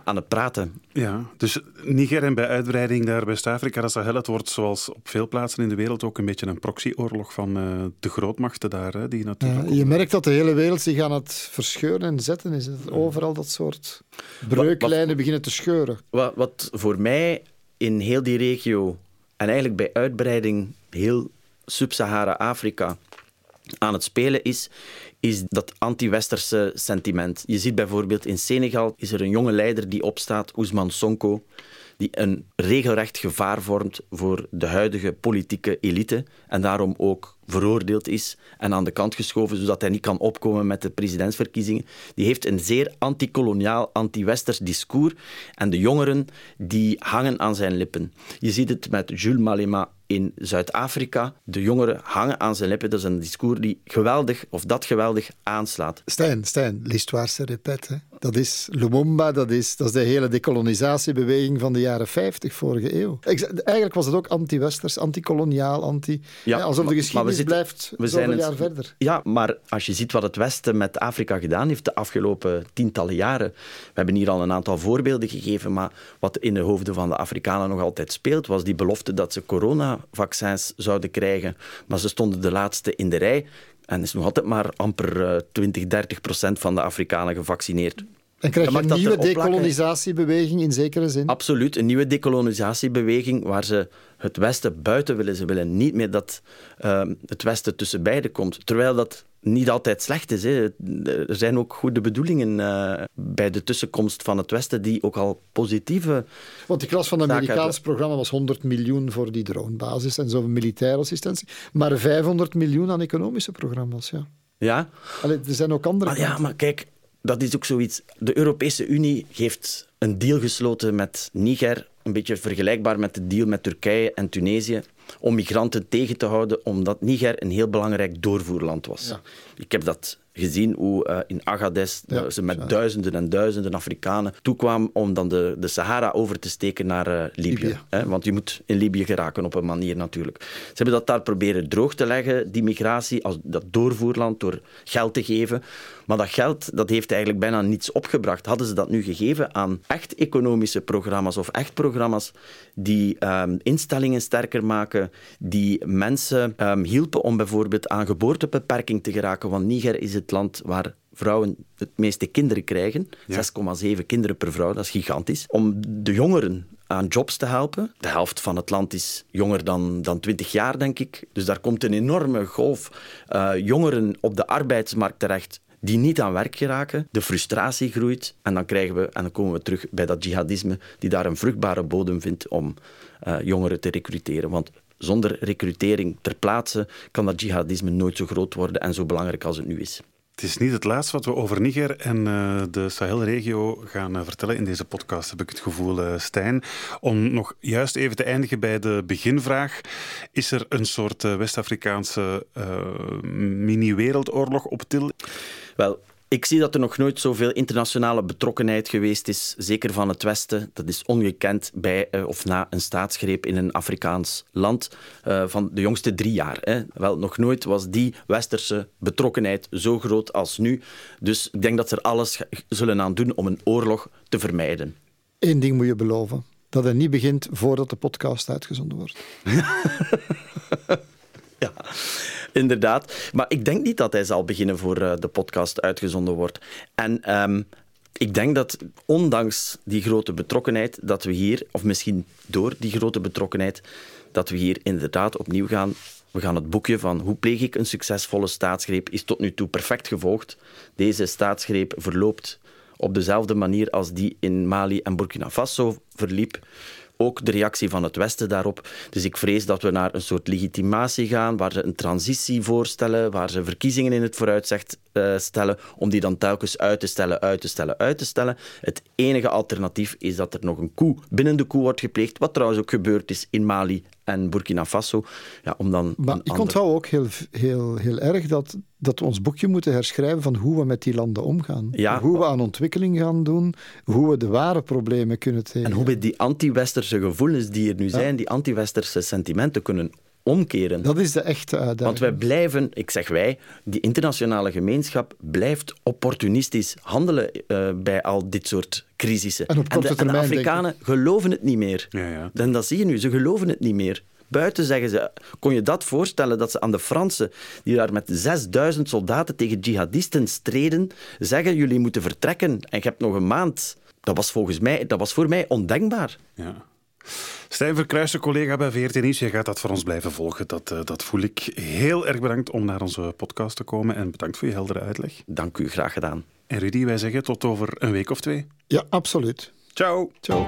aan 0.05 0.17
het 0.17 0.29
praten. 0.29 0.83
Ja, 0.93 1.25
dus 1.37 1.61
Niger 1.83 2.23
en 2.23 2.35
bij 2.35 2.47
uitbreiding 2.47 3.07
daar 3.07 3.25
West-Afrika, 3.25 3.81
dat 3.81 3.91
Sahel, 3.91 4.15
het 4.15 4.27
wordt 4.27 4.49
zoals 4.49 4.89
op 4.89 5.09
veel 5.09 5.29
plaatsen 5.29 5.63
in 5.63 5.69
de 5.69 5.75
wereld 5.75 6.05
ook 6.05 6.19
een 6.19 6.25
beetje 6.25 6.47
een 6.47 6.59
proxyoorlog 6.59 7.33
van 7.33 7.59
uh, 7.59 7.85
de 8.01 8.09
grootmachten 8.09 8.71
daar. 8.71 8.93
Hè, 8.93 9.09
die 9.09 9.25
natuurlijk 9.25 9.69
ja, 9.69 9.75
je 9.75 9.87
merkt 9.87 10.11
dat 10.11 10.25
de 10.25 10.31
hele 10.31 10.55
wereld 10.55 10.81
zich 10.81 11.01
aan 11.01 11.13
het 11.13 11.33
verscheuren 11.33 12.09
en 12.09 12.21
zetten 12.21 12.53
is. 12.53 12.67
Het 12.67 12.91
overal 12.91 13.33
dat 13.33 13.49
soort 13.49 14.03
breuklijnen 14.49 15.07
wat, 15.07 15.17
beginnen 15.17 15.43
te 15.43 15.51
scheuren. 15.51 15.99
Wat, 16.11 16.33
wat 16.35 16.69
voor 16.73 17.01
mij 17.01 17.43
in 17.77 17.99
heel 17.99 18.23
die 18.23 18.39
regio 18.39 18.97
en 19.37 19.47
eigenlijk 19.47 19.77
bij 19.77 19.91
uitbreiding 19.93 20.73
heel 20.91 21.31
Sub-Sahara-Afrika 21.65 22.97
aan 23.79 23.93
het 23.93 24.03
spelen 24.03 24.43
is, 24.43 24.71
is 25.21 25.43
dat 25.47 25.73
anti-westerse 25.79 26.73
sentiment. 26.75 27.43
Je 27.47 27.59
ziet 27.59 27.75
bijvoorbeeld 27.75 28.27
in 28.27 28.39
Senegal 28.39 28.95
is 28.97 29.13
er 29.13 29.21
een 29.21 29.31
jonge 29.31 29.53
leider 29.53 29.89
die 29.89 30.03
opstaat, 30.03 30.53
Ousmane 30.53 30.91
Sonko, 30.91 31.43
die 31.97 32.09
een 32.11 32.47
regelrecht 32.57 33.19
gevaar 33.19 33.63
vormt 33.63 34.01
voor 34.11 34.47
de 34.51 34.67
huidige 34.67 35.13
politieke 35.13 35.79
elite 35.81 36.25
en 36.49 36.61
daarom 36.61 36.95
ook 36.97 37.37
veroordeeld 37.47 38.09
is 38.09 38.37
en 38.59 38.75
aan 38.75 38.85
de 38.85 38.91
kant 38.91 39.15
geschoven, 39.15 39.57
zodat 39.57 39.81
hij 39.81 39.91
niet 39.91 40.01
kan 40.01 40.19
opkomen 40.19 40.67
met 40.67 40.83
de 40.83 40.91
presidentsverkiezingen. 40.91 41.87
Die 42.15 42.27
heeft 42.27 42.47
een 42.47 42.61
zeer 42.61 42.95
antikoloniaal, 42.99 43.91
anti-westers 43.93 44.59
discours 44.59 45.15
en 45.55 45.71
de 45.71 45.79
jongeren 45.79 46.27
die 46.59 46.97
hangen 46.99 47.41
aan 47.41 47.55
zijn 47.55 47.77
lippen. 47.77 48.13
Je 48.39 48.53
ziet 48.53 48.69
het 48.69 48.91
met 48.91 49.21
Jules 49.21 49.41
Malema 49.41 49.91
in 50.13 50.33
Zuid-Afrika. 50.37 51.33
De 51.45 51.63
jongeren 51.63 52.01
hangen 52.03 52.41
aan 52.41 52.57
zijn 52.57 52.69
lippen. 52.69 52.91
Dat 52.91 52.99
is 52.99 53.05
een 53.05 53.19
discours 53.19 53.61
die 53.61 53.81
geweldig, 53.85 54.45
of 54.51 54.65
dat 54.65 54.85
geweldig, 54.85 55.31
aanslaat. 55.43 56.03
Stijn, 56.07 56.45
Stijn, 56.45 56.81
l'histoire 56.85 57.27
se 57.27 57.45
répète. 57.45 58.01
Dat 58.19 58.37
is 58.37 58.69
Lumumba, 58.71 59.33
dat 59.33 59.51
is, 59.51 59.77
dat 59.77 59.87
is 59.87 59.93
de 59.93 60.01
hele 60.01 60.29
decolonisatiebeweging 60.29 61.61
van 61.61 61.73
de 61.73 61.81
jaren 61.81 62.07
50, 62.07 62.53
vorige 62.53 63.01
eeuw. 63.01 63.19
Eigenlijk 63.23 63.95
was 63.95 64.07
het 64.07 64.15
ook 64.15 64.27
anti-westers, 64.27 64.99
anti-koloniaal, 64.99 65.83
anti... 65.83 66.23
Ja, 66.45 66.61
alsof 66.61 66.87
de 66.87 66.95
geschiedenis 66.95 67.37
zitten, 67.37 67.55
blijft 67.55 67.93
we 67.97 68.07
zijn 68.07 68.37
jaar 68.37 68.55
verder. 68.55 68.95
Ja, 68.99 69.21
maar 69.25 69.57
als 69.69 69.87
je 69.87 69.93
ziet 69.93 70.13
wat 70.13 70.23
het 70.23 70.37
Westen 70.37 70.77
met 70.77 70.99
Afrika 70.99 71.39
gedaan 71.39 71.69
heeft 71.69 71.85
de 71.85 71.95
afgelopen 71.95 72.65
tientallen 72.73 73.15
jaren. 73.15 73.49
We 73.49 73.93
hebben 73.95 74.15
hier 74.15 74.31
al 74.31 74.43
een 74.43 74.53
aantal 74.53 74.79
voorbeelden 74.79 75.29
gegeven, 75.29 75.73
maar 75.73 75.93
wat 76.19 76.39
in 76.39 76.55
de 76.55 76.61
hoofden 76.61 76.95
van 76.95 77.09
de 77.09 77.17
Afrikanen 77.17 77.69
nog 77.69 77.81
altijd 77.81 78.13
speelt, 78.13 78.47
was 78.47 78.65
die 78.65 78.75
belofte 78.75 79.15
dat 79.15 79.33
ze 79.33 79.41
coronavaccins 80.11 80.73
zouden 80.77 81.11
krijgen. 81.11 81.57
Maar 81.87 81.99
ze 81.99 82.09
stonden 82.09 82.41
de 82.41 82.51
laatste 82.51 82.95
in 82.97 83.09
de 83.09 83.17
rij. 83.17 83.47
En 83.85 84.03
is 84.03 84.13
nog 84.13 84.25
altijd 84.25 84.47
maar 84.47 84.73
amper 84.77 85.43
20, 85.53 85.87
30 85.87 86.21
procent 86.21 86.59
van 86.59 86.75
de 86.75 86.83
Afrikanen 86.83 87.35
gevaccineerd. 87.35 88.05
En 88.43 88.51
krijg 88.51 88.71
je 88.71 88.79
een 88.79 88.99
nieuwe 88.99 89.19
decolonisatiebeweging 89.19 90.61
in 90.61 90.73
zekere 90.73 91.09
zin? 91.09 91.27
Absoluut, 91.27 91.77
een 91.77 91.87
nieuwe 91.87 92.07
decolonisatiebeweging 92.07 93.45
waar 93.45 93.65
ze 93.65 93.89
het 94.17 94.37
Westen 94.37 94.83
buiten 94.83 95.17
willen. 95.17 95.37
Ze 95.37 95.45
willen 95.45 95.77
niet 95.77 95.95
meer 95.95 96.11
dat 96.11 96.43
uh, 96.85 97.03
het 97.27 97.43
Westen 97.43 97.77
tussen 97.77 98.03
beiden 98.03 98.33
komt. 98.33 98.67
Terwijl 98.67 98.95
dat 98.95 99.25
niet 99.41 99.71
altijd 99.71 100.03
slecht 100.03 100.31
is. 100.31 100.43
Hè. 100.43 100.69
Er 101.29 101.37
zijn 101.37 101.59
ook 101.59 101.73
goede 101.73 102.01
bedoelingen 102.01 102.59
uh, 102.59 103.03
bij 103.15 103.51
de 103.51 103.65
tussenkomst 103.65 104.23
van 104.23 104.39
het 104.39 104.51
Westen 104.51 104.83
die 104.83 105.03
ook 105.03 105.17
al 105.17 105.43
positieve. 105.53 106.25
Want 106.67 106.81
die 106.81 106.89
klas 106.89 107.09
van 107.09 107.21
het 107.21 107.31
Amerikaans 107.31 107.81
programma 107.81 108.17
was 108.17 108.29
100 108.29 108.63
miljoen 108.63 109.11
voor 109.11 109.33
die 109.33 109.43
dronebasis 109.43 110.19
en 110.19 110.31
zoveel 110.31 110.49
militaire 110.49 110.99
assistentie, 110.99 111.49
maar 111.73 111.99
500 111.99 112.55
miljoen 112.55 112.91
aan 112.91 113.01
economische 113.01 113.53
programma's. 113.53 114.11
Ja. 114.11 114.27
Ja. 114.59 114.89
Allee, 115.23 115.39
er 115.47 115.55
zijn 115.55 115.73
ook 115.73 115.87
andere 115.87 116.11
Maar 116.11 116.21
ja, 116.21 116.39
maar 116.39 116.55
kijk, 116.55 116.87
dat 117.23 117.43
is 117.43 117.55
ook 117.55 117.65
zoiets. 117.65 118.03
De 118.19 118.37
Europese 118.37 118.87
Unie 118.87 119.27
heeft 119.33 119.89
een 119.99 120.19
deal 120.19 120.41
gesloten 120.41 120.95
met 120.95 121.31
Niger, 121.33 121.89
een 122.03 122.13
beetje 122.13 122.37
vergelijkbaar 122.37 122.99
met 122.99 123.15
de 123.15 123.27
deal 123.27 123.47
met 123.47 123.63
Turkije 123.63 124.15
en 124.15 124.29
Tunesië, 124.29 124.83
om 125.21 125.35
migranten 125.35 125.89
tegen 125.89 126.17
te 126.17 126.27
houden, 126.27 126.67
omdat 126.67 127.01
Niger 127.01 127.43
een 127.43 127.51
heel 127.51 127.69
belangrijk 127.69 128.23
doorvoerland 128.23 128.87
was. 128.87 129.09
Ja. 129.09 129.21
Ik 129.57 129.73
heb 129.73 129.85
dat 129.85 130.19
gezien 130.33 130.75
hoe 130.79 131.09
uh, 131.09 131.19
in 131.27 131.41
Agadez 131.45 132.03
Ja, 132.07 132.23
uh, 132.23 132.31
ze 132.31 132.43
met 132.43 132.57
ja. 132.57 132.67
duizenden 132.67 133.15
en 133.15 133.29
duizenden 133.29 133.75
Afrikanen 133.75 134.35
toekwamen 134.43 134.91
om 134.93 135.15
dan 135.15 135.29
de, 135.29 135.55
de 135.59 135.69
Sahara 135.69 136.11
over 136.11 136.39
te 136.39 136.49
steken 136.49 136.87
naar 136.87 137.09
uh, 137.09 137.25
Libië. 137.35 137.65
Libië. 137.65 137.79
Hè? 137.89 138.07
Want 138.07 138.25
je 138.25 138.33
moet 138.33 138.63
in 138.67 138.77
Libië 138.77 139.05
geraken 139.05 139.45
op 139.45 139.55
een 139.55 139.65
manier 139.65 139.97
natuurlijk. 139.97 140.41
Ze 140.41 140.73
hebben 140.75 140.95
dat 140.95 141.07
daar 141.07 141.23
proberen 141.23 141.69
droog 141.69 141.95
te 141.95 142.07
leggen, 142.07 142.53
die 142.53 142.63
migratie, 142.63 143.25
als 143.25 143.39
dat 143.43 143.65
doorvoerland, 143.71 144.41
door 144.41 144.61
geld 144.85 145.15
te 145.15 145.25
geven. 145.25 145.63
Maar 146.07 146.17
dat 146.17 146.29
geld 146.29 146.77
dat 146.77 146.91
heeft 146.91 147.11
eigenlijk 147.11 147.41
bijna 147.41 147.61
niets 147.61 147.93
opgebracht. 147.93 148.47
Hadden 148.47 148.67
ze 148.67 148.73
dat 148.73 148.91
nu 148.91 149.03
gegeven 149.03 149.55
aan 149.55 149.83
echt 149.87 150.15
economische 150.15 150.81
programma's 150.81 151.37
of 151.37 151.49
echt 151.49 151.75
programma's 151.75 152.33
die 152.75 153.27
um, 153.27 153.59
instellingen 153.63 154.21
sterker 154.21 154.65
maken, 154.65 155.11
die 155.39 155.87
mensen 155.87 156.55
um, 156.57 156.85
hielpen 156.85 157.23
om 157.23 157.37
bijvoorbeeld 157.37 157.89
aan 157.89 158.07
geboortebeperking 158.07 159.03
te 159.03 159.13
geraken. 159.13 159.51
Want 159.51 159.67
Niger 159.67 160.01
is 160.01 160.15
het 160.15 160.22
land 160.31 160.61
waar 160.65 160.95
vrouwen 161.13 161.57
het 161.77 161.91
meeste 161.95 162.27
kinderen 162.27 162.65
krijgen. 162.65 163.09
Ja. 163.27 163.43
6,7 163.97 164.07
kinderen 164.07 164.37
per 164.37 164.53
vrouw, 164.53 164.73
dat 164.73 164.85
is 164.85 164.91
gigantisch. 164.91 165.45
Om 165.49 165.75
de 166.03 166.13
jongeren 166.13 166.67
aan 166.87 167.07
jobs 167.07 167.37
te 167.37 167.47
helpen. 167.47 167.95
De 167.99 168.09
helft 168.09 168.41
van 168.41 168.57
het 168.57 168.71
land 168.71 168.93
is 168.95 169.25
jonger 169.31 169.65
dan, 169.65 170.03
dan 170.03 170.21
20 170.21 170.53
jaar, 170.53 170.79
denk 170.79 170.99
ik. 170.99 171.25
Dus 171.33 171.45
daar 171.45 171.59
komt 171.59 171.85
een 171.85 171.93
enorme 171.93 172.45
golf 172.45 172.91
uh, 173.31 173.53
jongeren 173.57 174.17
op 174.21 174.37
de 174.37 174.47
arbeidsmarkt 174.47 175.19
terecht 175.19 175.61
die 175.81 175.99
niet 175.99 176.21
aan 176.21 176.33
werk 176.33 176.57
geraken. 176.57 177.09
De 177.11 177.23
frustratie 177.23 177.91
groeit 177.91 178.35
en 178.43 178.55
dan, 178.55 178.65
krijgen 178.65 178.95
we, 178.95 179.09
en 179.09 179.23
dan 179.23 179.33
komen 179.33 179.53
we 179.53 179.63
terug 179.63 179.87
bij 179.91 180.07
dat 180.07 180.25
jihadisme 180.25 180.79
die 180.99 181.11
daar 181.11 181.27
een 181.27 181.37
vruchtbare 181.37 181.83
bodem 181.83 182.21
vindt 182.21 182.49
om 182.49 182.75
uh, 183.27 183.41
jongeren 183.43 183.81
te 183.81 183.91
recruteren. 183.91 184.51
Want 184.51 184.71
zonder 184.99 185.37
recrutering 185.41 186.19
ter 186.21 186.35
plaatse 186.35 186.89
kan 187.11 187.27
dat 187.27 187.41
jihadisme 187.41 187.91
nooit 187.91 188.17
zo 188.17 188.27
groot 188.27 188.55
worden 188.55 188.81
en 188.81 188.95
zo 188.95 189.05
belangrijk 189.05 189.45
als 189.45 189.57
het 189.57 189.67
nu 189.67 189.81
is. 189.81 190.01
Het 190.33 190.43
is 190.43 190.57
niet 190.57 190.73
het 190.73 190.85
laatste 190.85 191.17
wat 191.17 191.25
we 191.25 191.35
over 191.35 191.61
Niger 191.61 191.97
en 191.97 192.17
uh, 192.27 192.63
de 192.71 192.89
Sahelregio 192.89 193.83
gaan 193.85 194.17
uh, 194.17 194.23
vertellen 194.25 194.57
in 194.57 194.65
deze 194.65 194.85
podcast, 194.85 195.31
heb 195.31 195.41
ik 195.41 195.49
het 195.49 195.61
gevoel, 195.61 196.07
uh, 196.07 196.19
Stijn. 196.19 196.63
Om 197.01 197.33
nog 197.33 197.55
juist 197.59 197.97
even 197.97 198.17
te 198.17 198.25
eindigen 198.25 198.61
bij 198.61 198.79
de 198.79 199.03
beginvraag. 199.07 199.81
Is 200.33 200.51
er 200.51 200.67
een 200.69 200.85
soort 200.85 201.23
West-Afrikaanse 201.23 202.47
mini-wereldoorlog 203.23 204.65
op 204.65 204.83
til? 204.89 205.11
Wel, 205.77 205.99
ik 206.33 206.45
zie 206.45 206.59
dat 206.59 206.75
er 206.75 206.81
nog 206.81 206.97
nooit 206.97 207.21
zoveel 207.21 207.51
internationale 207.51 208.23
betrokkenheid 208.23 208.89
geweest 208.89 209.29
is, 209.29 209.55
zeker 209.59 209.93
van 209.93 210.09
het 210.09 210.23
Westen. 210.23 210.71
Dat 210.73 210.89
is 210.89 211.03
ongekend 211.05 211.71
bij 211.75 212.09
uh, 212.11 212.27
of 212.27 212.45
na 212.45 212.67
een 212.71 212.81
staatsgreep 212.81 213.47
in 213.47 213.57
een 213.57 213.73
Afrikaans 213.73 214.45
land 214.51 214.91
uh, 215.29 215.45
van 215.47 215.71
de 215.73 215.81
jongste 215.81 216.15
drie 216.15 216.33
jaar. 216.33 216.59
Hè. 216.61 216.83
Wel, 216.95 217.19
nog 217.19 217.39
nooit 217.39 217.65
was 217.65 217.89
die 217.89 218.15
westerse 218.27 218.89
betrokkenheid 218.99 219.67
zo 219.71 219.99
groot 219.99 220.33
als 220.33 220.59
nu. 220.59 220.81
Dus 221.21 221.49
ik 221.53 221.63
denk 221.63 221.77
dat 221.77 221.89
ze 221.89 221.97
er 221.97 222.03
alles 222.03 222.41
zullen 222.69 223.01
aan 223.01 223.15
doen 223.15 223.35
om 223.35 223.47
een 223.47 223.61
oorlog 223.65 224.09
te 224.29 224.39
vermijden. 224.39 224.97
Eén 225.39 225.61
ding 225.61 225.77
moet 225.77 225.87
je 225.87 225.95
beloven. 225.95 226.45
Dat 226.69 226.85
het 226.85 226.95
niet 226.97 227.11
begint 227.11 227.49
voordat 227.51 227.91
de 227.91 227.97
podcast 227.97 228.49
uitgezonden 228.49 228.99
wordt. 228.99 229.19
ja. 231.65 231.73
Inderdaad. 232.63 233.31
Maar 233.33 233.47
ik 233.49 233.65
denk 233.65 233.83
niet 233.83 233.97
dat 233.97 234.13
hij 234.13 234.25
zal 234.25 234.45
beginnen 234.45 234.79
voor 234.79 235.03
uh, 235.03 235.13
de 235.17 235.29
podcast 235.29 235.81
uitgezonden 235.81 236.35
wordt. 236.35 236.59
En 236.95 237.41
um, 237.41 237.67
ik 238.13 238.35
denk 238.35 238.55
dat 238.55 238.77
ondanks 239.05 239.79
die 239.85 240.03
grote 240.03 240.33
betrokkenheid, 240.33 240.99
dat 241.03 241.25
we 241.25 241.33
hier, 241.33 241.67
of 241.71 241.85
misschien 241.85 242.25
door 242.47 242.75
die 242.79 242.91
grote 242.91 243.21
betrokkenheid, 243.21 243.83
dat 244.33 244.49
we 244.49 244.57
hier 244.57 244.79
inderdaad 244.83 245.37
opnieuw 245.37 245.67
gaan. 245.67 245.95
We 246.31 246.41
gaan 246.41 246.55
het 246.55 246.71
boekje 246.71 246.99
van 246.99 247.21
hoe 247.21 247.35
pleeg 247.35 247.61
ik 247.61 247.75
een 247.75 247.87
succesvolle 247.87 248.47
staatsgreep 248.47 249.09
is 249.09 249.23
tot 249.23 249.41
nu 249.41 249.55
toe 249.55 249.69
perfect 249.69 250.09
gevolgd. 250.09 250.57
Deze 250.95 251.27
staatsgreep 251.27 251.95
verloopt 251.97 252.61
op 252.97 253.15
dezelfde 253.15 253.55
manier 253.55 253.91
als 253.91 254.13
die 254.13 254.37
in 254.41 254.69
Mali 254.69 255.01
en 255.01 255.17
Burkina 255.17 255.51
Faso 255.51 255.97
verliep 256.15 256.59
ook 257.17 257.45
de 257.45 257.51
reactie 257.51 257.89
van 257.89 258.03
het 258.03 258.17
Westen 258.17 258.49
daarop. 258.49 258.89
Dus 259.11 259.25
ik 259.25 259.37
vrees 259.37 259.67
dat 259.67 259.83
we 259.83 259.91
naar 259.91 260.15
een 260.15 260.23
soort 260.23 260.49
legitimatie 260.49 261.27
gaan, 261.27 261.57
waar 261.57 261.73
ze 261.73 261.85
een 261.85 261.95
transitie 261.95 262.63
voorstellen, 262.63 263.31
waar 263.31 263.51
ze 263.51 263.65
verkiezingen 263.65 264.13
in 264.13 264.23
het 264.23 264.37
vooruitzicht 264.37 264.99
uh, 265.13 265.39
stellen, 265.39 265.79
om 265.97 266.11
die 266.11 266.21
dan 266.21 266.39
telkens 266.39 266.79
uit 266.79 267.01
te 267.01 267.07
stellen, 267.07 267.41
uit 267.41 267.61
te 267.61 267.69
stellen, 267.69 267.99
uit 267.99 268.19
te 268.19 268.25
stellen. 268.25 268.57
Het 268.81 269.03
enige 269.15 269.49
alternatief 269.49 270.17
is 270.19 270.37
dat 270.37 270.55
er 270.55 270.61
nog 270.63 270.79
een 270.79 270.95
coup 270.95 271.25
binnen 271.31 271.57
de 271.57 271.67
coup 271.67 271.83
wordt 271.83 272.01
gepleegd, 272.01 272.39
wat 272.39 272.55
trouwens 272.55 272.81
ook 272.81 272.91
gebeurd 272.91 273.31
is 273.31 273.47
in 273.51 273.67
Mali 273.67 274.05
en 274.25 274.51
Burkina 274.51 274.85
Faso. 274.85 275.25
Ja, 275.65 275.75
om 275.79 275.91
dan 275.91 276.15
maar 276.17 276.37
ik 276.37 276.41
andere... 276.41 276.61
onthoud 276.61 276.95
ook 276.95 277.07
heel, 277.07 277.27
heel, 277.51 277.97
heel 277.97 278.19
erg 278.19 278.47
dat, 278.47 278.77
dat 278.99 279.19
we 279.19 279.25
ons 279.25 279.43
boekje 279.43 279.69
moeten 279.69 279.93
herschrijven 279.93 280.43
van 280.43 280.57
hoe 280.57 280.79
we 280.79 280.85
met 280.85 281.03
die 281.03 281.15
landen 281.15 281.45
omgaan. 281.45 281.89
Ja. 281.93 282.21
Hoe 282.21 282.39
we 282.39 282.45
aan 282.45 282.61
ontwikkeling 282.61 283.19
gaan 283.19 283.43
doen, 283.43 283.75
hoe 284.05 284.31
we 284.31 284.37
de 284.37 284.47
ware 284.47 284.83
problemen 284.83 285.39
kunnen 285.39 285.65
tegen. 285.65 285.91
En 285.91 285.93
hoe 285.93 286.05
we 286.05 286.19
die 286.19 286.39
anti-westerse 286.39 287.21
gevoelens 287.21 287.69
die 287.69 287.89
er 287.89 287.95
nu 287.95 288.09
zijn, 288.09 288.37
die 288.37 288.49
anti-westerse 288.49 289.21
sentimenten 289.21 289.83
kunnen 289.83 290.11
omkeren. 290.43 291.03
Dat 291.03 291.19
is 291.19 291.33
de 291.33 291.41
echte 291.41 291.77
uitdaging. 291.77 292.01
Want 292.01 292.19
wij 292.19 292.33
blijven, 292.33 292.89
ik 292.93 293.11
zeg 293.11 293.29
wij, 293.29 293.59
die 293.85 294.01
internationale 294.01 294.73
gemeenschap 294.73 295.35
blijft 295.41 295.95
opportunistisch 296.03 296.97
handelen 297.03 297.51
uh, 297.67 297.91
bij 297.95 298.23
al 298.23 298.51
dit 298.51 298.69
soort 298.69 299.07
crisissen. 299.17 299.67
En, 299.67 299.79
op 299.79 299.89
korte 299.89 300.09
en, 300.09 300.15
de, 300.15 300.19
termijn, 300.19 300.43
en 300.43 300.49
de 300.49 300.55
Afrikanen 300.55 300.95
geloven 301.03 301.51
het 301.51 301.63
niet 301.63 301.77
meer. 301.77 302.07
Ja, 302.11 302.29
ja. 302.29 302.51
En 302.55 302.73
dat 302.73 302.87
zie 302.87 302.99
je 302.99 303.05
nu, 303.05 303.19
ze 303.19 303.31
geloven 303.31 303.69
het 303.69 303.81
niet 303.81 303.95
meer. 303.95 304.23
Buiten 304.49 304.85
zeggen 304.85 305.09
ze, 305.09 305.31
kon 305.59 305.75
je 305.75 305.83
dat 305.83 306.05
voorstellen 306.05 306.59
dat 306.59 306.71
ze 306.71 306.81
aan 306.81 306.91
de 306.91 306.99
Fransen, 306.99 307.51
die 307.83 307.97
daar 307.97 308.13
met 308.13 308.29
6000 308.33 309.09
soldaten 309.09 309.57
tegen 309.57 309.79
jihadisten 309.79 310.47
streden, 310.47 311.09
zeggen 311.39 311.77
jullie 311.77 311.99
moeten 311.99 312.23
vertrekken 312.23 312.71
en 312.71 312.99
je 312.99 313.09
hebt 313.09 313.21
nog 313.21 313.35
een 313.35 313.47
maand. 313.47 313.97
Dat 314.21 314.37
was 314.37 314.51
volgens 314.51 314.79
mij, 314.79 315.07
dat 315.07 315.19
was 315.19 315.33
voor 315.33 315.49
mij 315.49 315.65
ondenkbaar. 315.69 316.37
Ja. 316.55 316.85
Stijn 317.69 317.97
Verkruijsen, 317.97 318.41
collega 318.41 318.77
bij 318.77 318.91
VRT 318.91 319.23
Nieuws. 319.23 319.39
Jij 319.39 319.51
gaat 319.51 319.65
dat 319.65 319.81
voor 319.81 319.91
ons 319.91 320.03
blijven 320.03 320.33
volgen. 320.33 320.69
Dat, 320.69 320.91
uh, 320.93 321.01
dat 321.05 321.25
voel 321.25 321.41
ik. 321.41 321.59
Heel 321.75 322.27
erg 322.27 322.41
bedankt 322.41 322.71
om 322.71 322.85
naar 322.85 323.01
onze 323.01 323.35
podcast 323.37 323.77
te 323.77 323.85
komen 323.85 324.17
en 324.17 324.31
bedankt 324.31 324.57
voor 324.57 324.69
je 324.69 324.75
heldere 324.75 325.01
uitleg. 325.01 325.33
Dank 325.47 325.79
u, 325.79 325.89
graag 325.89 326.13
gedaan. 326.13 326.45
En 326.67 326.79
Rudy, 326.79 327.05
wij 327.05 327.19
zeggen 327.19 327.43
tot 327.43 327.65
over 327.65 327.89
een 327.95 328.13
week 328.13 328.31
of 328.31 328.41
twee. 328.41 328.67
Ja, 328.87 329.03
absoluut. 329.09 329.73
Ciao. 329.93 330.31
Ciao. 330.41 330.67